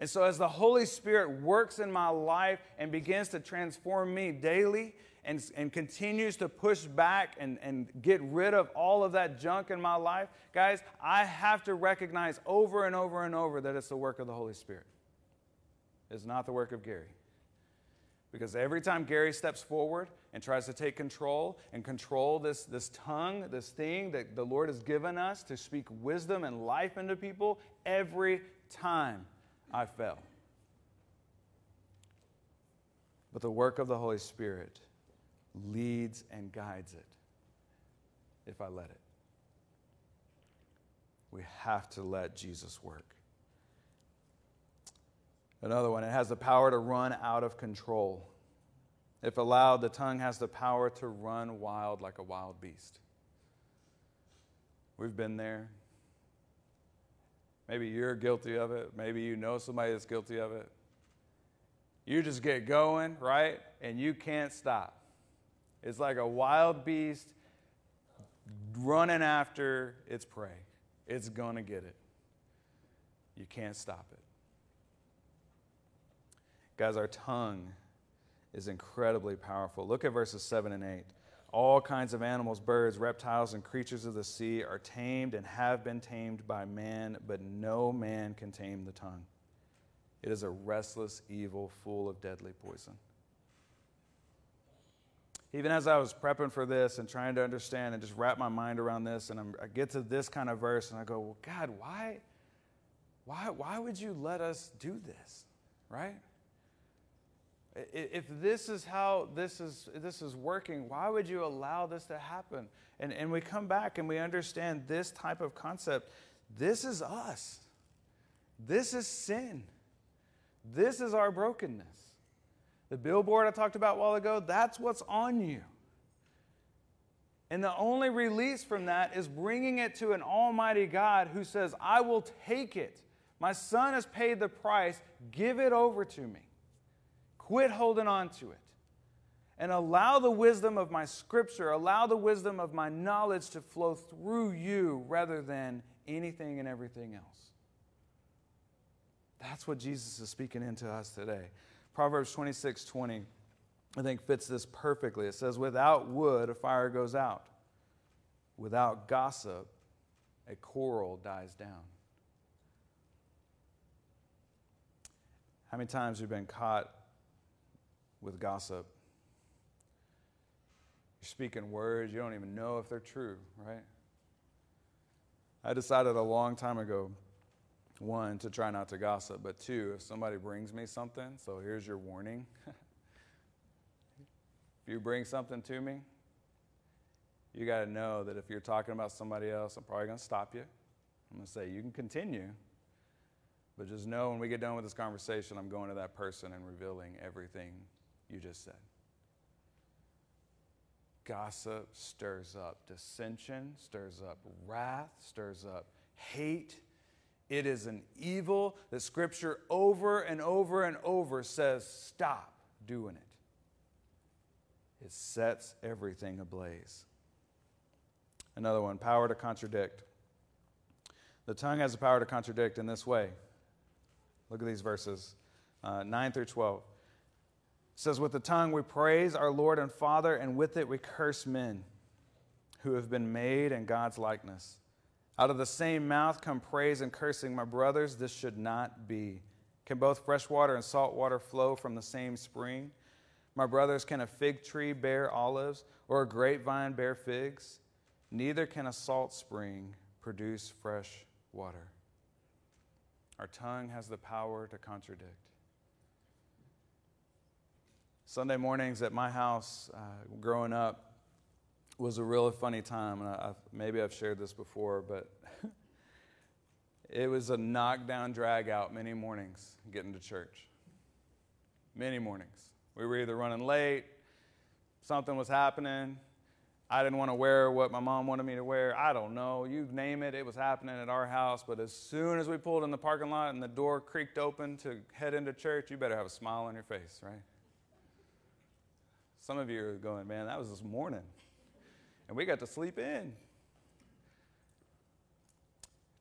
[0.00, 4.32] And so, as the Holy Spirit works in my life and begins to transform me
[4.32, 4.94] daily
[5.28, 9.70] and, and continues to push back and, and get rid of all of that junk
[9.70, 13.88] in my life, guys, I have to recognize over and over and over that it's
[13.88, 14.86] the work of the Holy Spirit.
[16.10, 17.10] It's not the work of Gary.
[18.32, 22.90] Because every time Gary steps forward and tries to take control and control this, this
[22.94, 27.16] tongue, this thing that the Lord has given us to speak wisdom and life into
[27.16, 29.26] people, every time
[29.74, 30.20] I fell.
[33.30, 34.80] But the work of the Holy Spirit
[35.66, 37.06] leads and guides it
[38.46, 39.00] if I let it.
[41.30, 43.14] We have to let Jesus work.
[45.60, 48.28] Another one, it has the power to run out of control.
[49.22, 53.00] If allowed, the tongue has the power to run wild like a wild beast.
[54.96, 55.68] We've been there.
[57.68, 58.92] Maybe you're guilty of it.
[58.96, 60.68] Maybe you know somebody that's guilty of it.
[62.06, 63.60] You just get going, right?
[63.82, 64.97] And you can't stop.
[65.82, 67.28] It's like a wild beast
[68.78, 70.48] running after its prey.
[71.06, 71.94] It's going to get it.
[73.36, 74.18] You can't stop it.
[76.76, 77.72] Guys, our tongue
[78.52, 79.86] is incredibly powerful.
[79.86, 81.04] Look at verses 7 and 8.
[81.50, 85.82] All kinds of animals, birds, reptiles, and creatures of the sea are tamed and have
[85.82, 89.24] been tamed by man, but no man can tame the tongue.
[90.22, 92.94] It is a restless evil full of deadly poison.
[95.54, 98.48] Even as I was prepping for this and trying to understand and just wrap my
[98.48, 101.20] mind around this, and I'm, i get to this kind of verse and I go,
[101.20, 102.18] well, God, why,
[103.24, 105.46] why, why would you let us do this?
[105.88, 106.16] Right?
[107.92, 112.18] If this is how this is, this is working, why would you allow this to
[112.18, 112.66] happen?
[113.00, 116.10] And, and we come back and we understand this type of concept.
[116.58, 117.60] This is us.
[118.58, 119.64] This is sin.
[120.64, 122.07] This is our brokenness.
[122.90, 125.60] The billboard I talked about a while ago, that's what's on you.
[127.50, 131.74] And the only release from that is bringing it to an almighty God who says,
[131.80, 133.00] I will take it.
[133.40, 135.00] My son has paid the price.
[135.30, 136.40] Give it over to me.
[137.38, 138.58] Quit holding on to it.
[139.58, 143.94] And allow the wisdom of my scripture, allow the wisdom of my knowledge to flow
[143.94, 147.24] through you rather than anything and everything else.
[149.40, 151.46] That's what Jesus is speaking into us today.
[151.98, 153.24] Proverbs 26 20,
[153.96, 155.26] I think, fits this perfectly.
[155.26, 157.42] It says, Without wood, a fire goes out.
[158.56, 159.66] Without gossip,
[160.48, 161.82] a quarrel dies down.
[165.72, 166.88] How many times have you been caught
[168.20, 168.86] with gossip?
[171.20, 173.82] You're speaking words, you don't even know if they're true, right?
[175.64, 177.10] I decided a long time ago
[178.00, 181.86] one, to try not to gossip, but two, if somebody brings me something, so here's
[181.86, 182.46] your warning.
[182.66, 182.72] if
[184.86, 186.00] you bring something to me,
[187.54, 190.24] you got to know that if you're talking about somebody else, I'm probably going to
[190.24, 190.62] stop you.
[191.30, 192.48] I'm going to say, you can continue,
[193.76, 196.52] but just know when we get done with this conversation, I'm going to that person
[196.52, 197.72] and revealing everything
[198.30, 198.74] you just said.
[201.24, 206.80] Gossip stirs up dissension, stirs up wrath, stirs up hate
[207.48, 212.52] it is an evil that Scripture over and over and over says, stop
[212.86, 215.04] doing it.
[215.04, 217.04] It sets everything ablaze.
[218.56, 220.02] Another one, power to contradict.
[221.46, 223.30] The tongue has the power to contradict in this way.
[224.50, 225.36] Look at these verses
[225.84, 226.78] uh, 9 through 12.
[226.78, 226.84] It
[227.94, 231.46] says, With the tongue we praise our Lord and Father, and with it we curse
[231.46, 231.84] men
[232.80, 234.78] who have been made in God's likeness.
[235.38, 237.54] Out of the same mouth come praise and cursing.
[237.54, 239.40] My brothers, this should not be.
[239.86, 242.90] Can both fresh water and salt water flow from the same spring?
[243.54, 247.80] My brothers, can a fig tree bear olives or a grapevine bear figs?
[248.30, 251.88] Neither can a salt spring produce fresh water.
[253.38, 255.48] Our tongue has the power to contradict.
[258.26, 259.98] Sunday mornings at my house, uh,
[260.40, 261.07] growing up,
[261.98, 263.20] was a really funny time.
[263.20, 265.30] And I, maybe I've shared this before, but
[267.10, 270.68] it was a knockdown, drag out many mornings getting to church.
[271.94, 272.70] Many mornings.
[272.94, 274.04] We were either running late,
[275.02, 276.16] something was happening.
[276.90, 278.96] I didn't want to wear what my mom wanted me to wear.
[278.96, 279.66] I don't know.
[279.66, 281.62] You name it, it was happening at our house.
[281.66, 284.78] But as soon as we pulled in the parking lot and the door creaked open
[284.78, 287.42] to head into church, you better have a smile on your face, right?
[289.40, 291.20] Some of you are going, man, that was this morning
[292.28, 293.32] and we got to sleep in.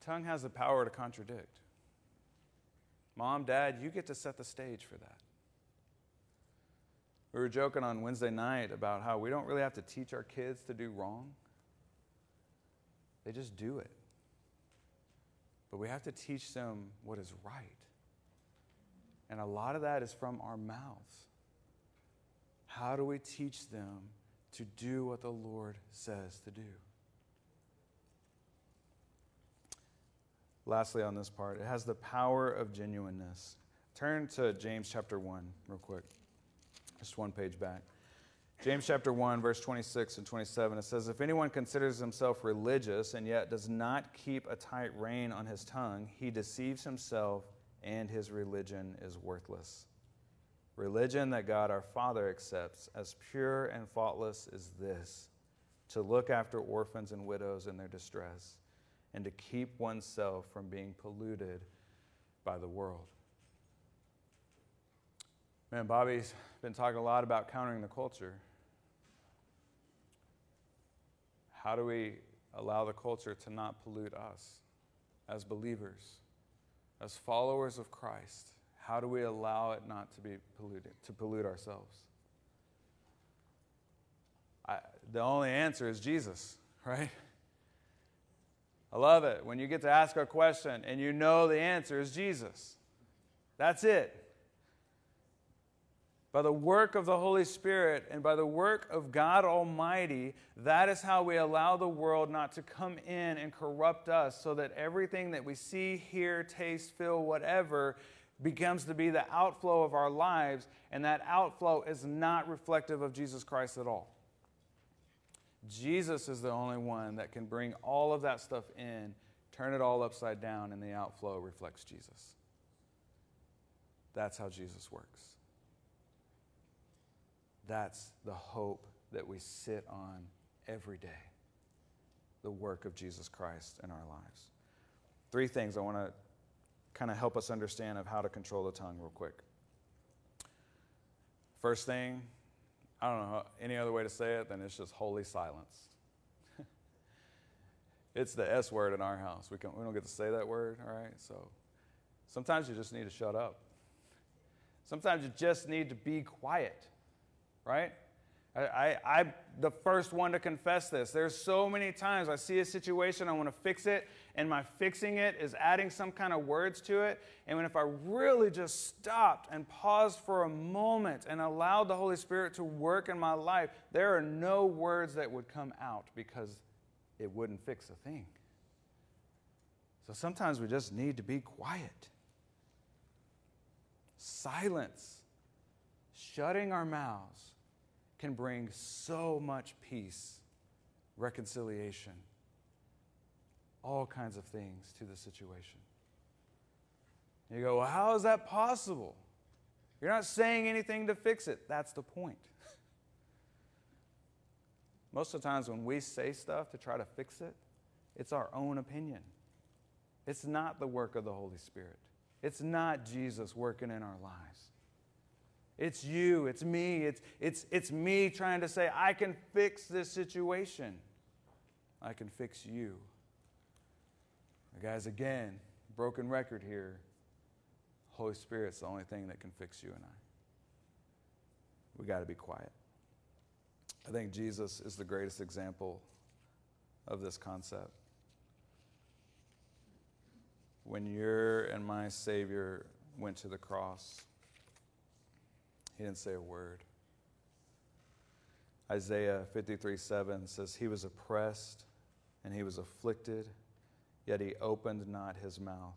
[0.05, 1.60] Tongue has the power to contradict.
[3.18, 5.18] Mom, dad, you get to set the stage for that.
[7.34, 10.24] We were joking on Wednesday night about how we don't really have to teach our
[10.24, 11.32] kids to do wrong,
[13.26, 13.91] they just do it.
[15.70, 17.64] But we have to teach them what is right.
[19.30, 21.28] And a lot of that is from our mouths.
[22.68, 24.10] How do we teach them
[24.54, 26.62] to do what the Lord says to do.
[30.66, 33.56] Lastly, on this part, it has the power of genuineness.
[33.95, 36.04] Turn to James chapter 1 real quick,
[37.00, 37.82] just one page back.
[38.64, 43.26] James chapter 1, verse 26 and 27, it says, If anyone considers himself religious and
[43.26, 47.43] yet does not keep a tight rein on his tongue, he deceives himself
[47.84, 49.87] and his religion is worthless.
[50.78, 55.30] Religion that God our Father accepts as pure and faultless is this
[55.90, 58.58] to look after orphans and widows in their distress,
[59.14, 61.66] and to keep oneself from being polluted
[62.44, 63.08] by the world.
[65.72, 68.36] Man, Bobby's been talking a lot about countering the culture.
[71.52, 72.16] How do we
[72.54, 74.60] allow the culture to not pollute us
[75.28, 76.20] as believers,
[77.02, 78.52] as followers of Christ?
[78.88, 81.94] How do we allow it not to be polluted, to pollute ourselves?
[84.66, 84.78] I,
[85.12, 87.10] the only answer is Jesus, right?
[88.94, 92.00] I love it when you get to ask a question and you know the answer
[92.00, 92.78] is Jesus.
[93.58, 94.24] That's it.
[96.32, 100.88] By the work of the Holy Spirit and by the work of God Almighty, that
[100.88, 104.72] is how we allow the world not to come in and corrupt us so that
[104.78, 107.98] everything that we see, hear, taste, feel, whatever
[108.41, 113.14] becomes to be the outflow of our lives, and that outflow is not reflective of
[113.14, 114.15] Jesus Christ at all.
[115.68, 119.14] Jesus is the only one that can bring all of that stuff in,
[119.51, 122.35] turn it all upside down, and the outflow reflects Jesus.
[124.14, 125.23] That's how Jesus works.
[127.68, 130.23] That's the hope that we sit on
[130.68, 131.07] every day
[132.43, 134.51] the work of Jesus Christ in our lives.
[135.31, 136.14] Three things I want to
[136.98, 139.44] kind of help us understand of how to control the tongue, real quick.
[141.61, 142.22] First thing,
[143.02, 145.90] I don't know any other way to say it than it's just holy silence.
[148.15, 149.49] it's the S word in our house.
[149.52, 151.14] We, can, we don't get to say that word, all right?
[151.18, 151.49] So
[152.28, 153.60] sometimes you just need to shut up.
[154.86, 156.88] Sometimes you just need to be quiet,
[157.65, 157.91] right?
[158.56, 161.11] I, I, am the first one to confess this.
[161.11, 164.07] There's so many times I see a situation, I want to fix it,
[164.38, 167.19] and my fixing it is adding some kind of words to it.
[167.47, 172.15] And if I really just stopped and paused for a moment and allowed the Holy
[172.15, 176.59] Spirit to work in my life, there are no words that would come out because
[177.18, 178.27] it wouldn't fix a thing.
[180.05, 182.09] So sometimes we just need to be quiet.
[184.18, 185.22] Silence,
[186.14, 187.53] shutting our mouths
[188.19, 190.39] can bring so much peace,
[191.18, 192.14] reconciliation,
[193.88, 195.80] all kinds of things to the situation.
[197.53, 199.15] You go, well, how is that possible?
[200.01, 201.61] You're not saying anything to fix it.
[201.69, 202.38] That's the point.
[205.14, 207.55] Most of the times when we say stuff to try to fix it,
[208.18, 209.22] it's our own opinion.
[210.27, 211.97] It's not the work of the Holy Spirit.
[212.43, 214.68] It's not Jesus working in our lives.
[215.77, 220.11] It's you, it's me, it's, it's, it's me trying to say, I can fix this
[220.11, 220.95] situation.
[222.01, 222.95] I can fix you.
[224.82, 225.60] Guys, again,
[225.95, 226.99] broken record here.
[228.12, 230.16] Holy Spirit's the only thing that can fix you and I.
[231.98, 232.72] We got to be quiet.
[234.08, 236.02] I think Jesus is the greatest example
[237.08, 237.91] of this concept.
[240.84, 242.86] When your and my Savior
[243.18, 244.22] went to the cross,
[245.98, 246.84] he didn't say a word.
[248.90, 251.86] Isaiah 53 7 says, He was oppressed
[252.45, 253.49] and he was afflicted,
[254.28, 255.95] yet he opened not his mouth.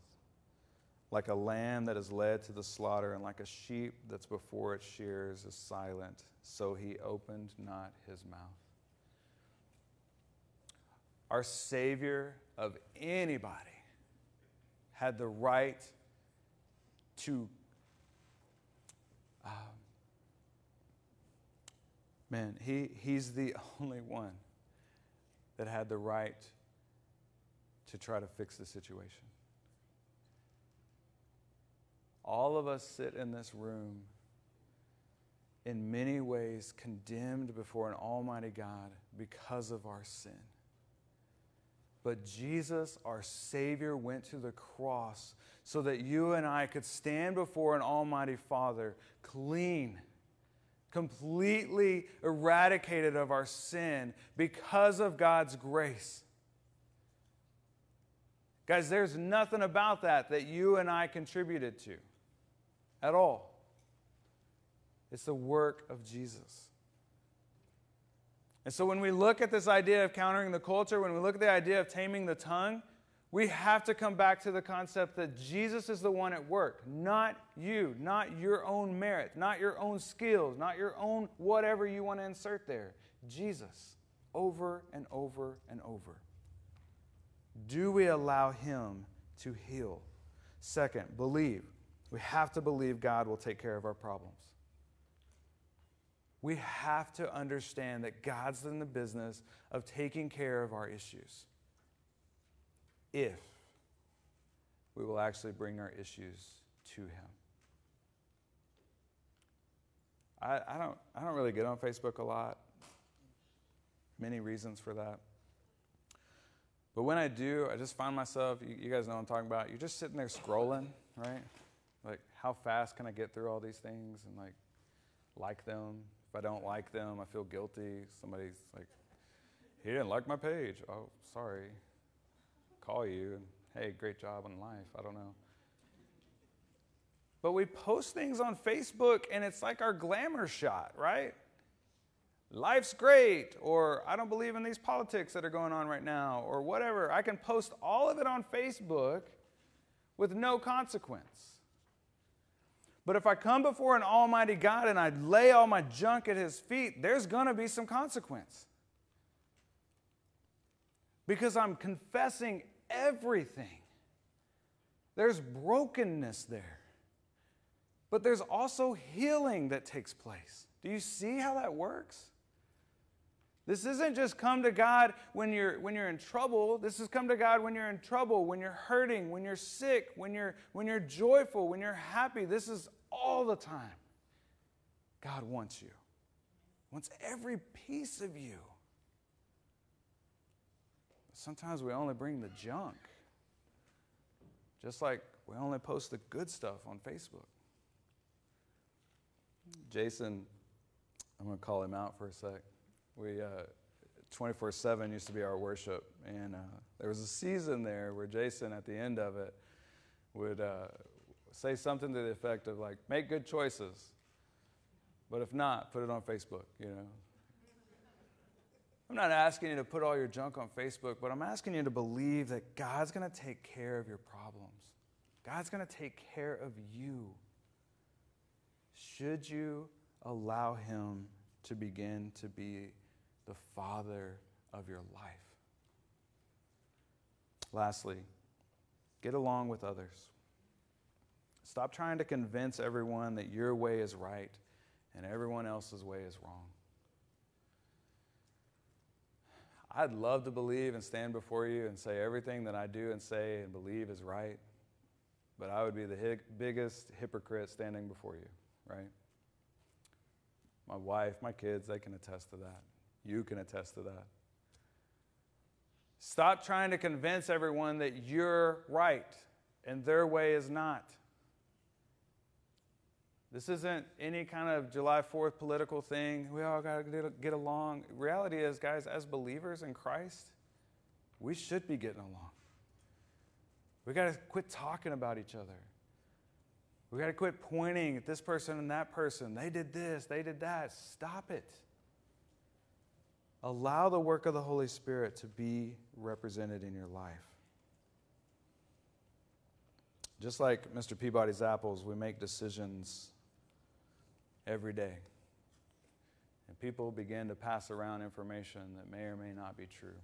[1.11, 4.75] Like a lamb that is led to the slaughter, and like a sheep that's before
[4.77, 8.39] its shears is silent, so he opened not his mouth.
[11.31, 13.55] Our Savior of anybody
[14.93, 15.83] had the right
[17.19, 17.49] to
[19.45, 19.53] um,
[22.31, 24.33] Man, he, he's the only one
[25.57, 26.37] that had the right
[27.91, 29.27] to try to fix the situation.
[32.25, 34.03] All of us sit in this room
[35.65, 40.39] in many ways condemned before an almighty God because of our sin.
[42.03, 45.35] But Jesus, our Savior, went to the cross
[45.65, 49.99] so that you and I could stand before an almighty Father clean
[50.91, 56.25] completely eradicated of our sin because of God's grace.
[58.71, 61.97] Guys, there's nothing about that that you and I contributed to
[63.03, 63.61] at all.
[65.11, 66.69] It's the work of Jesus.
[68.65, 71.35] And so when we look at this idea of countering the culture, when we look
[71.35, 72.81] at the idea of taming the tongue,
[73.33, 76.85] we have to come back to the concept that Jesus is the one at work,
[76.87, 82.05] not you, not your own merit, not your own skills, not your own whatever you
[82.05, 82.95] want to insert there.
[83.29, 83.97] Jesus,
[84.33, 86.21] over and over and over.
[87.67, 89.07] Do we allow Him
[89.43, 90.03] to heal?
[90.61, 91.63] Second, believe.
[92.11, 94.49] We have to believe God will take care of our problems.
[96.43, 101.45] We have to understand that God's in the business of taking care of our issues
[103.13, 103.39] if
[104.95, 106.47] we will actually bring our issues
[106.95, 107.29] to Him.
[110.43, 112.59] I, I, don't, I don't really get on Facebook a lot.
[114.19, 115.21] Many reasons for that.
[117.01, 119.47] But when I do, I just find myself, you, you guys know what I'm talking
[119.47, 121.41] about, you're just sitting there scrolling, right?
[122.05, 124.53] Like, how fast can I get through all these things and like
[125.39, 126.03] like them?
[126.29, 128.05] If I don't like them, I feel guilty.
[128.21, 128.87] Somebody's like,
[129.83, 130.77] he didn't like my page.
[130.91, 131.71] Oh, sorry
[132.91, 133.39] call you
[133.79, 134.87] hey, great job in life.
[134.99, 135.33] I don't know.
[137.41, 141.33] But we post things on Facebook and it's like our glamour shot, right?
[142.53, 146.45] Life's great, or I don't believe in these politics that are going on right now,
[146.47, 147.13] or whatever.
[147.13, 149.23] I can post all of it on Facebook
[150.17, 151.55] with no consequence.
[153.07, 156.37] But if I come before an almighty God and I lay all my junk at
[156.37, 158.67] his feet, there's going to be some consequence.
[161.27, 163.79] Because I'm confessing everything.
[165.17, 166.79] There's brokenness there.
[168.11, 170.67] but there's also healing that takes place.
[170.83, 172.30] Do you see how that works?
[173.71, 176.77] This isn't just come to God when you're, when you're in trouble.
[176.77, 180.09] This is come to God when you're in trouble, when you're hurting, when you're sick,
[180.17, 182.45] when you're, when you're joyful, when you're happy.
[182.45, 183.95] This is all the time.
[185.21, 185.93] God wants you,
[186.91, 188.59] wants every piece of you.
[191.33, 192.97] Sometimes we only bring the junk,
[194.83, 197.47] just like we only post the good stuff on Facebook.
[199.91, 200.45] Jason,
[201.39, 202.63] I'm going to call him out for a sec.
[203.21, 203.41] We,
[204.31, 206.05] 24 uh, 7 used to be our worship.
[206.27, 206.59] And uh,
[206.99, 209.55] there was a season there where Jason, at the end of it,
[210.33, 210.89] would uh,
[211.51, 214.13] say something to the effect of, like, make good choices.
[215.31, 217.07] But if not, put it on Facebook, you know.
[219.11, 221.83] I'm not asking you to put all your junk on Facebook, but I'm asking you
[221.83, 224.71] to believe that God's going to take care of your problems.
[225.45, 227.31] God's going to take care of you.
[228.95, 229.89] Should you
[230.23, 231.27] allow Him
[231.65, 232.93] to begin to be
[233.51, 234.39] the Father
[234.73, 235.33] of your life?
[237.73, 238.19] Lastly,
[239.23, 240.29] get along with others.
[241.65, 244.51] Stop trying to convince everyone that your way is right
[245.17, 246.65] and everyone else's way is wrong.
[249.93, 253.21] I'd love to believe and stand before you and say everything that I do and
[253.21, 254.59] say and believe is right,
[255.59, 258.47] but I would be the biggest hypocrite standing before you,
[258.89, 259.11] right?
[260.89, 262.83] My wife, my kids, they can attest to that.
[263.25, 264.27] You can attest to that.
[266.19, 269.33] Stop trying to convince everyone that you're right
[269.87, 271.11] and their way is not.
[273.53, 276.49] This isn't any kind of July 4th political thing.
[276.53, 278.05] We all got to get along.
[278.17, 280.53] Reality is, guys, as believers in Christ,
[281.41, 282.51] we should be getting along.
[284.05, 285.83] We got to quit talking about each other.
[287.11, 289.55] We got to quit pointing at this person and that person.
[289.55, 290.93] They did this, they did that.
[290.93, 291.69] Stop it.
[293.63, 297.35] Allow the work of the Holy Spirit to be represented in your life.
[300.41, 301.19] Just like Mr.
[301.19, 303.31] Peabody's apples, we make decisions
[304.67, 305.19] every day.
[306.69, 310.17] And people begin to pass around information that may or may not be true.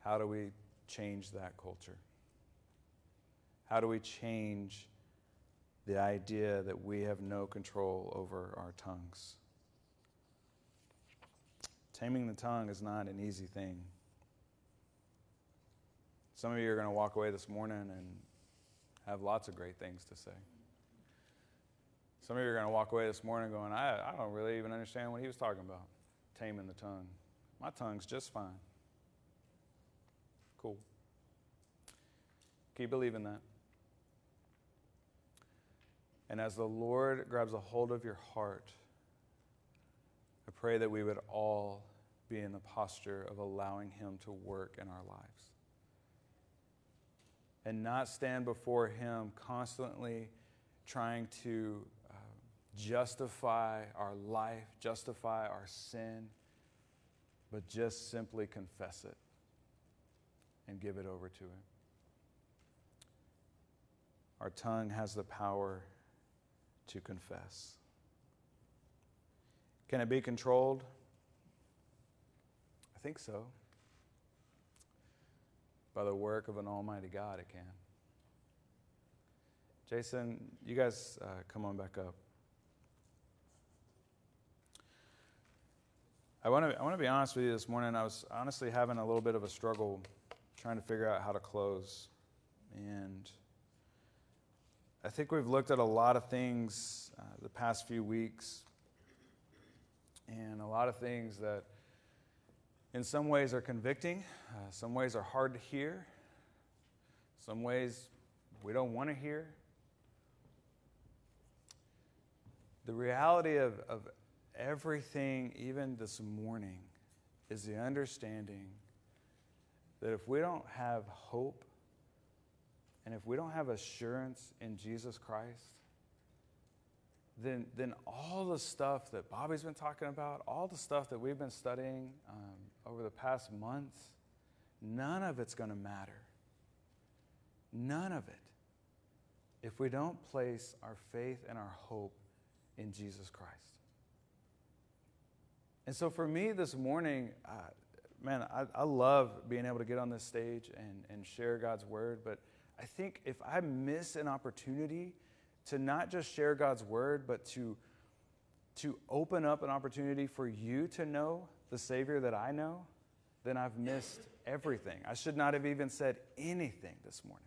[0.00, 0.50] How do we
[0.86, 1.96] change that culture?
[3.64, 4.88] How do we change
[5.86, 9.36] the idea that we have no control over our tongues?
[11.92, 13.78] Taming the tongue is not an easy thing.
[16.34, 18.16] Some of you are going to walk away this morning and
[19.06, 20.32] have lots of great things to say.
[22.26, 24.58] Some of you are going to walk away this morning going, I, I don't really
[24.58, 25.86] even understand what he was talking about,
[26.38, 27.06] taming the tongue.
[27.60, 28.58] My tongue's just fine.
[30.60, 30.76] Cool.
[32.76, 33.40] Keep believing that.
[36.32, 38.72] And as the Lord grabs a hold of your heart,
[40.48, 41.84] I pray that we would all
[42.30, 45.50] be in the posture of allowing Him to work in our lives
[47.66, 50.30] and not stand before Him constantly
[50.86, 52.14] trying to uh,
[52.78, 56.28] justify our life, justify our sin,
[57.52, 59.18] but just simply confess it
[60.66, 61.62] and give it over to Him.
[64.40, 65.82] Our tongue has the power
[66.88, 67.76] to confess.
[69.88, 70.84] Can it be controlled?
[72.96, 73.46] I think so.
[75.94, 77.60] By the work of an Almighty God, it can.
[79.88, 82.14] Jason, you guys uh, come on back up.
[86.44, 87.94] I want to I want to be honest with you this morning.
[87.94, 90.02] I was honestly having a little bit of a struggle
[90.56, 92.08] trying to figure out how to close.
[92.74, 93.30] And
[95.04, 98.62] I think we've looked at a lot of things uh, the past few weeks,
[100.28, 101.64] and a lot of things that
[102.94, 106.06] in some ways are convicting, uh, some ways are hard to hear,
[107.44, 108.10] some ways
[108.62, 109.48] we don't want to hear.
[112.86, 114.06] The reality of, of
[114.56, 116.78] everything, even this morning,
[117.50, 118.68] is the understanding
[120.00, 121.64] that if we don't have hope
[123.04, 125.74] and if we don't have assurance in Jesus Christ,
[127.36, 131.38] then, then all the stuff that Bobby's been talking about, all the stuff that we've
[131.38, 132.54] been studying um,
[132.86, 133.98] over the past months,
[134.80, 136.22] none of it's going to matter.
[137.72, 138.34] None of it.
[139.62, 142.14] If we don't place our faith and our hope
[142.76, 143.52] in Jesus Christ.
[145.86, 147.70] And so for me this morning, uh,
[148.22, 151.84] man, I, I love being able to get on this stage and, and share God's
[151.84, 152.38] word, but
[152.82, 155.12] I think if I miss an opportunity
[155.66, 157.76] to not just share God's word, but to,
[158.76, 162.84] to open up an opportunity for you to know the Savior that I know,
[163.44, 164.98] then I've missed everything.
[165.08, 167.46] I should not have even said anything this morning.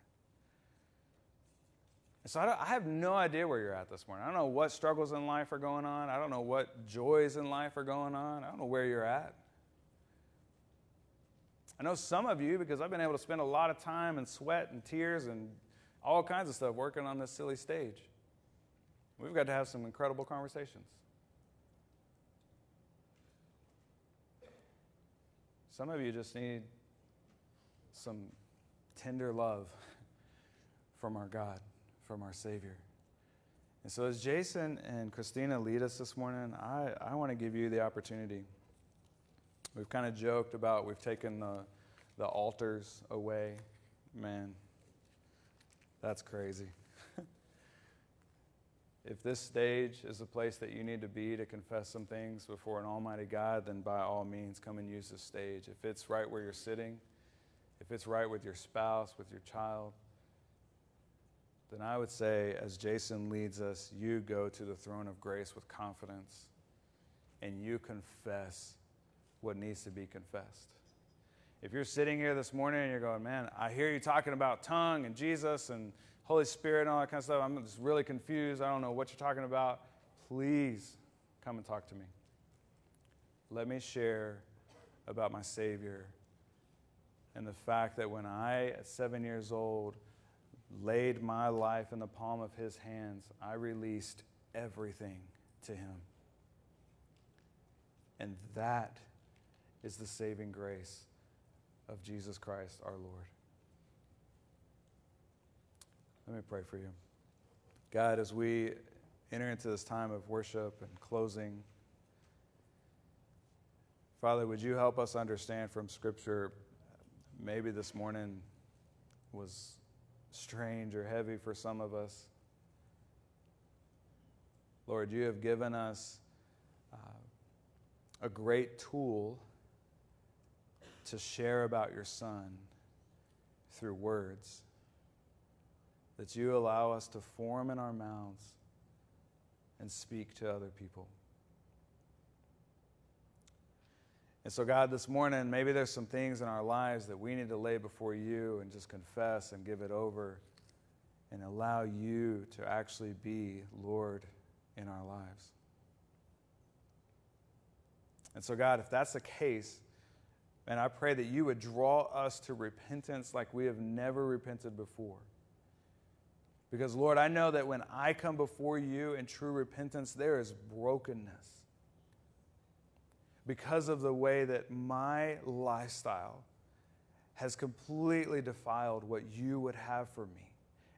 [2.24, 4.24] So I, I, have no idea where you're at this morning.
[4.24, 6.08] I don't know what struggles in life are going on.
[6.08, 8.42] I don't know what joys in life are going on.
[8.42, 9.34] I don't know where you're at.
[11.78, 14.16] I know some of you because I've been able to spend a lot of time
[14.18, 15.50] and sweat and tears and
[16.02, 17.98] all kinds of stuff working on this silly stage.
[19.18, 20.86] We've got to have some incredible conversations.
[25.70, 26.62] Some of you just need
[27.92, 28.26] some
[28.94, 29.66] tender love
[31.00, 31.60] from our God,
[32.06, 32.78] from our Savior.
[33.82, 37.54] And so, as Jason and Christina lead us this morning, I, I want to give
[37.54, 38.44] you the opportunity.
[39.76, 41.58] We've kind of joked about we've taken the,
[42.16, 43.56] the altars away.
[44.14, 44.54] Man,
[46.00, 46.68] that's crazy.
[49.04, 52.46] if this stage is a place that you need to be to confess some things
[52.46, 55.68] before an almighty God, then by all means come and use this stage.
[55.68, 56.96] If it's right where you're sitting,
[57.78, 59.92] if it's right with your spouse, with your child,
[61.70, 65.54] then I would say, as Jason leads us, you go to the throne of grace
[65.54, 66.46] with confidence
[67.42, 68.76] and you confess
[69.46, 70.70] what needs to be confessed.
[71.62, 74.64] If you're sitting here this morning and you're going, man, I hear you talking about
[74.64, 75.92] tongue and Jesus and
[76.24, 78.60] Holy Spirit and all that kind of stuff, I'm just really confused.
[78.60, 79.82] I don't know what you're talking about.
[80.28, 80.96] Please
[81.44, 82.06] come and talk to me.
[83.50, 84.40] Let me share
[85.06, 86.08] about my Savior
[87.36, 89.94] and the fact that when I, at seven years old,
[90.82, 94.24] laid my life in the palm of His hands, I released
[94.56, 95.20] everything
[95.66, 95.94] to Him.
[98.18, 98.98] And that
[99.86, 101.04] is the saving grace
[101.88, 103.24] of Jesus Christ our Lord.
[106.26, 106.88] Let me pray for you.
[107.92, 108.72] God, as we
[109.30, 111.62] enter into this time of worship and closing,
[114.20, 116.50] Father, would you help us understand from Scripture?
[117.38, 118.40] Maybe this morning
[119.30, 119.74] was
[120.32, 122.26] strange or heavy for some of us.
[124.88, 126.18] Lord, you have given us
[126.92, 126.96] uh,
[128.22, 129.38] a great tool
[131.06, 132.58] to share about your Son
[133.70, 134.62] through words
[136.16, 138.54] that you allow us to form in our mouths
[139.80, 141.08] and speak to other people.
[144.44, 147.48] And so, God, this morning, maybe there's some things in our lives that we need
[147.48, 150.38] to lay before you and just confess and give it over
[151.32, 154.24] and allow you to actually be Lord
[154.76, 155.50] in our lives.
[158.36, 159.80] And so, God, if that's the case,
[160.68, 164.76] and I pray that you would draw us to repentance like we have never repented
[164.76, 165.18] before.
[166.70, 170.52] Because, Lord, I know that when I come before you in true repentance, there is
[170.52, 171.62] brokenness.
[173.46, 176.42] Because of the way that my lifestyle
[177.34, 180.50] has completely defiled what you would have for me.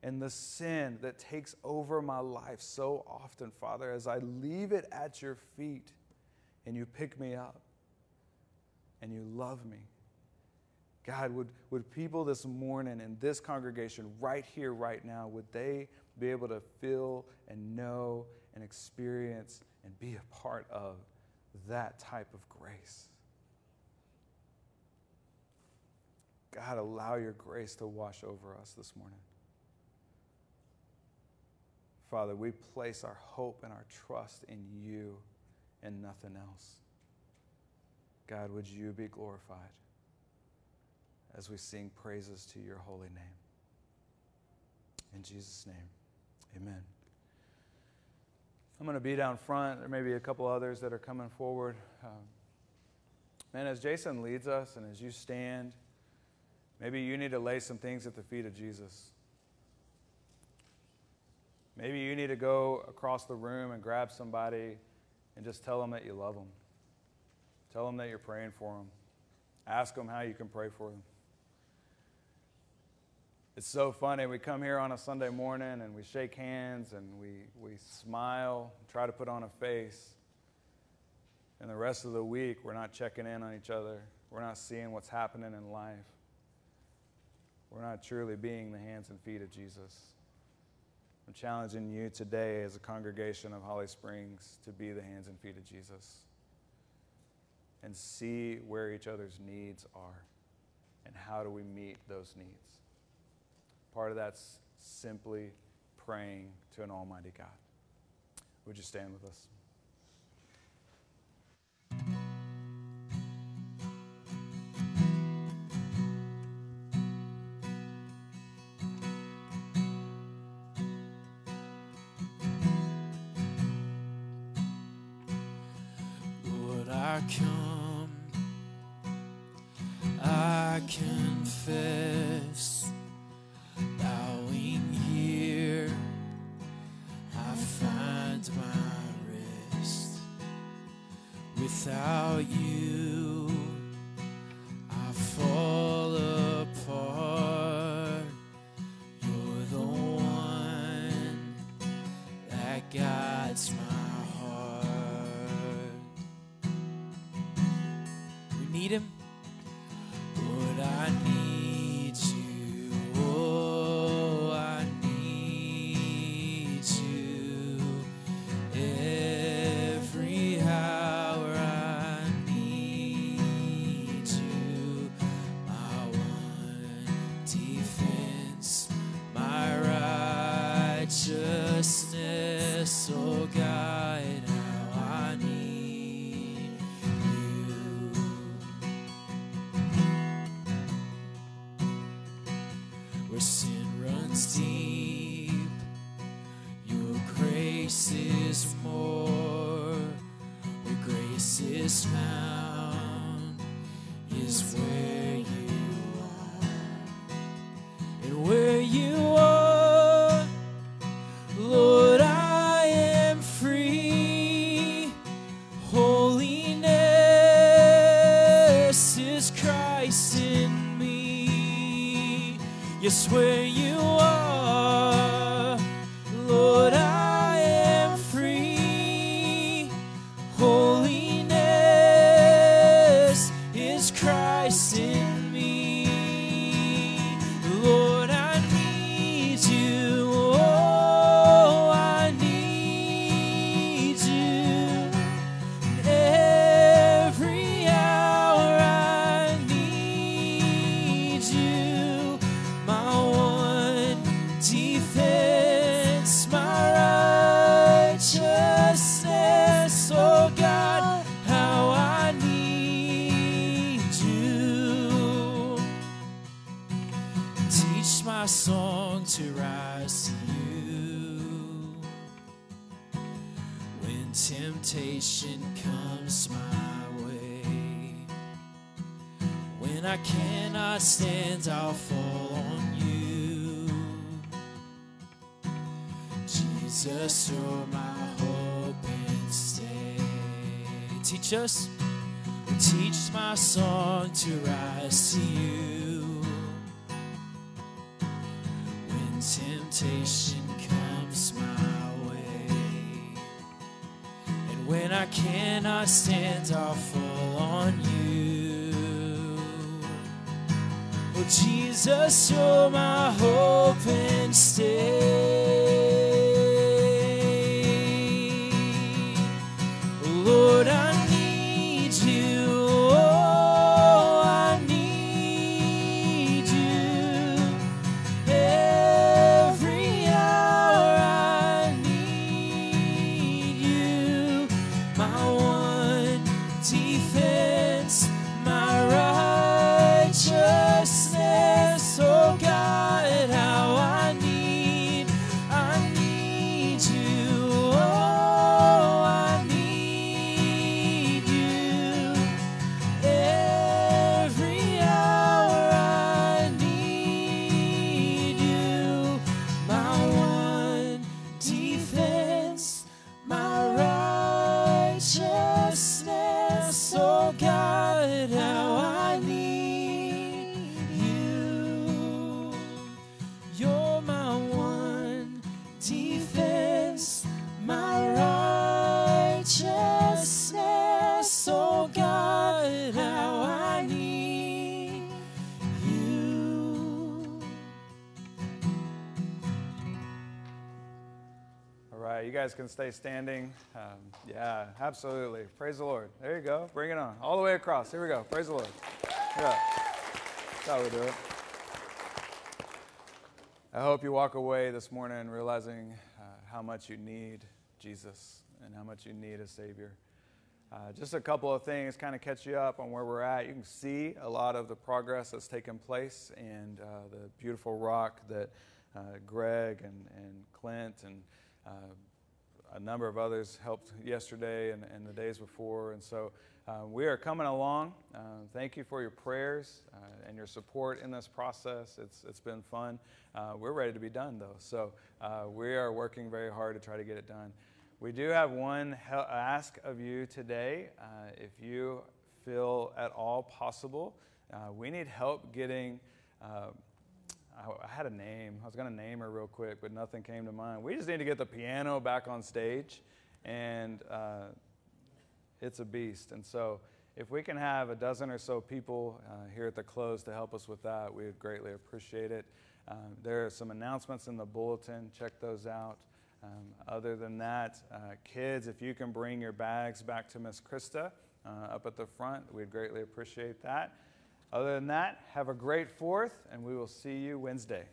[0.02, 4.86] And the sin that takes over my life so often, Father, as I leave it
[4.90, 5.92] at your feet
[6.64, 7.60] and you pick me up
[9.02, 9.78] and you love me.
[11.06, 15.88] God, would, would people this morning in this congregation, right here, right now, would they
[16.18, 20.96] be able to feel and know and experience and be a part of
[21.66, 23.08] that type of grace?
[26.54, 29.18] God, allow your grace to wash over us this morning.
[32.10, 35.18] Father, we place our hope and our trust in you
[35.82, 36.80] and nothing else.
[38.28, 39.70] God, would you be glorified?
[41.38, 43.36] as we sing praises to your holy name.
[45.14, 45.76] In Jesus' name,
[46.56, 46.82] amen.
[48.80, 49.80] I'm going to be down front.
[49.80, 51.76] There may be a couple others that are coming forward.
[52.02, 52.10] Um,
[53.54, 55.72] man, as Jason leads us and as you stand,
[56.80, 59.12] maybe you need to lay some things at the feet of Jesus.
[61.76, 64.76] Maybe you need to go across the room and grab somebody
[65.36, 66.48] and just tell them that you love them.
[67.72, 68.86] Tell them that you're praying for them.
[69.66, 71.02] Ask them how you can pray for them.
[73.56, 74.24] It's so funny.
[74.26, 78.72] We come here on a Sunday morning and we shake hands and we, we smile,
[78.90, 80.14] try to put on a face.
[81.60, 84.00] And the rest of the week, we're not checking in on each other.
[84.30, 85.96] We're not seeing what's happening in life.
[87.70, 90.14] We're not truly being the hands and feet of Jesus.
[91.26, 95.38] I'm challenging you today as a congregation of Holly Springs to be the hands and
[95.40, 96.27] feet of Jesus
[97.82, 100.24] and see where each other's needs are
[101.06, 102.78] and how do we meet those needs.
[103.94, 105.50] Part of that's simply
[105.96, 107.46] praying to an Almighty God.
[108.66, 109.48] Would you stand with us?
[127.28, 127.67] come.
[153.66, 154.86] my heart.
[158.60, 159.17] We need him.
[280.08, 283.90] I cannot stand, I'll fall on you.
[286.46, 290.16] Jesus, you're my hope and stay.
[291.22, 291.90] Teach us,
[292.80, 295.97] teach my song to rise to you.
[312.30, 312.67] Senhor.
[392.78, 393.72] can stay standing.
[393.96, 395.62] Um, yeah, absolutely.
[395.76, 396.30] Praise the Lord.
[396.40, 396.88] There you go.
[396.94, 397.34] Bring it on.
[397.42, 398.12] All the way across.
[398.12, 398.46] Here we go.
[398.52, 398.86] Praise the Lord.
[399.56, 399.74] Yeah.
[399.74, 401.34] That's how we do it.
[403.92, 407.64] I hope you walk away this morning realizing uh, how much you need
[407.98, 410.12] Jesus and how much you need a Savior.
[410.92, 413.66] Uh, just a couple of things kind of catch you up on where we're at.
[413.66, 417.98] You can see a lot of the progress that's taken place and uh, the beautiful
[417.98, 418.70] rock that
[419.16, 421.42] uh, Greg and, and Clint and
[421.84, 421.90] uh,
[422.94, 426.12] a number of others helped yesterday and, and the days before.
[426.12, 426.52] And so
[426.86, 428.14] uh, we are coming along.
[428.34, 428.38] Uh,
[428.72, 432.18] thank you for your prayers uh, and your support in this process.
[432.22, 433.18] It's, it's been fun.
[433.54, 434.76] Uh, we're ready to be done, though.
[434.78, 437.72] So uh, we are working very hard to try to get it done.
[438.20, 441.10] We do have one hel- ask of you today.
[441.56, 442.22] If you
[442.64, 444.34] feel at all possible,
[444.96, 446.20] we need help getting.
[447.78, 448.78] I had a name.
[448.82, 451.02] I was going to name her real quick, but nothing came to mind.
[451.02, 453.22] We just need to get the piano back on stage,
[453.64, 454.66] and uh,
[455.80, 456.52] it's a beast.
[456.52, 457.00] And so,
[457.36, 460.52] if we can have a dozen or so people uh, here at the close to
[460.52, 462.66] help us with that, we would greatly appreciate it.
[463.06, 465.30] Um, there are some announcements in the bulletin.
[465.38, 466.18] Check those out.
[466.64, 466.70] Um,
[467.06, 471.30] other than that, uh, kids, if you can bring your bags back to Miss Krista
[471.64, 474.14] uh, up at the front, we'd greatly appreciate that.
[474.72, 478.04] Other than that, have a great fourth, and we will see you Wednesday.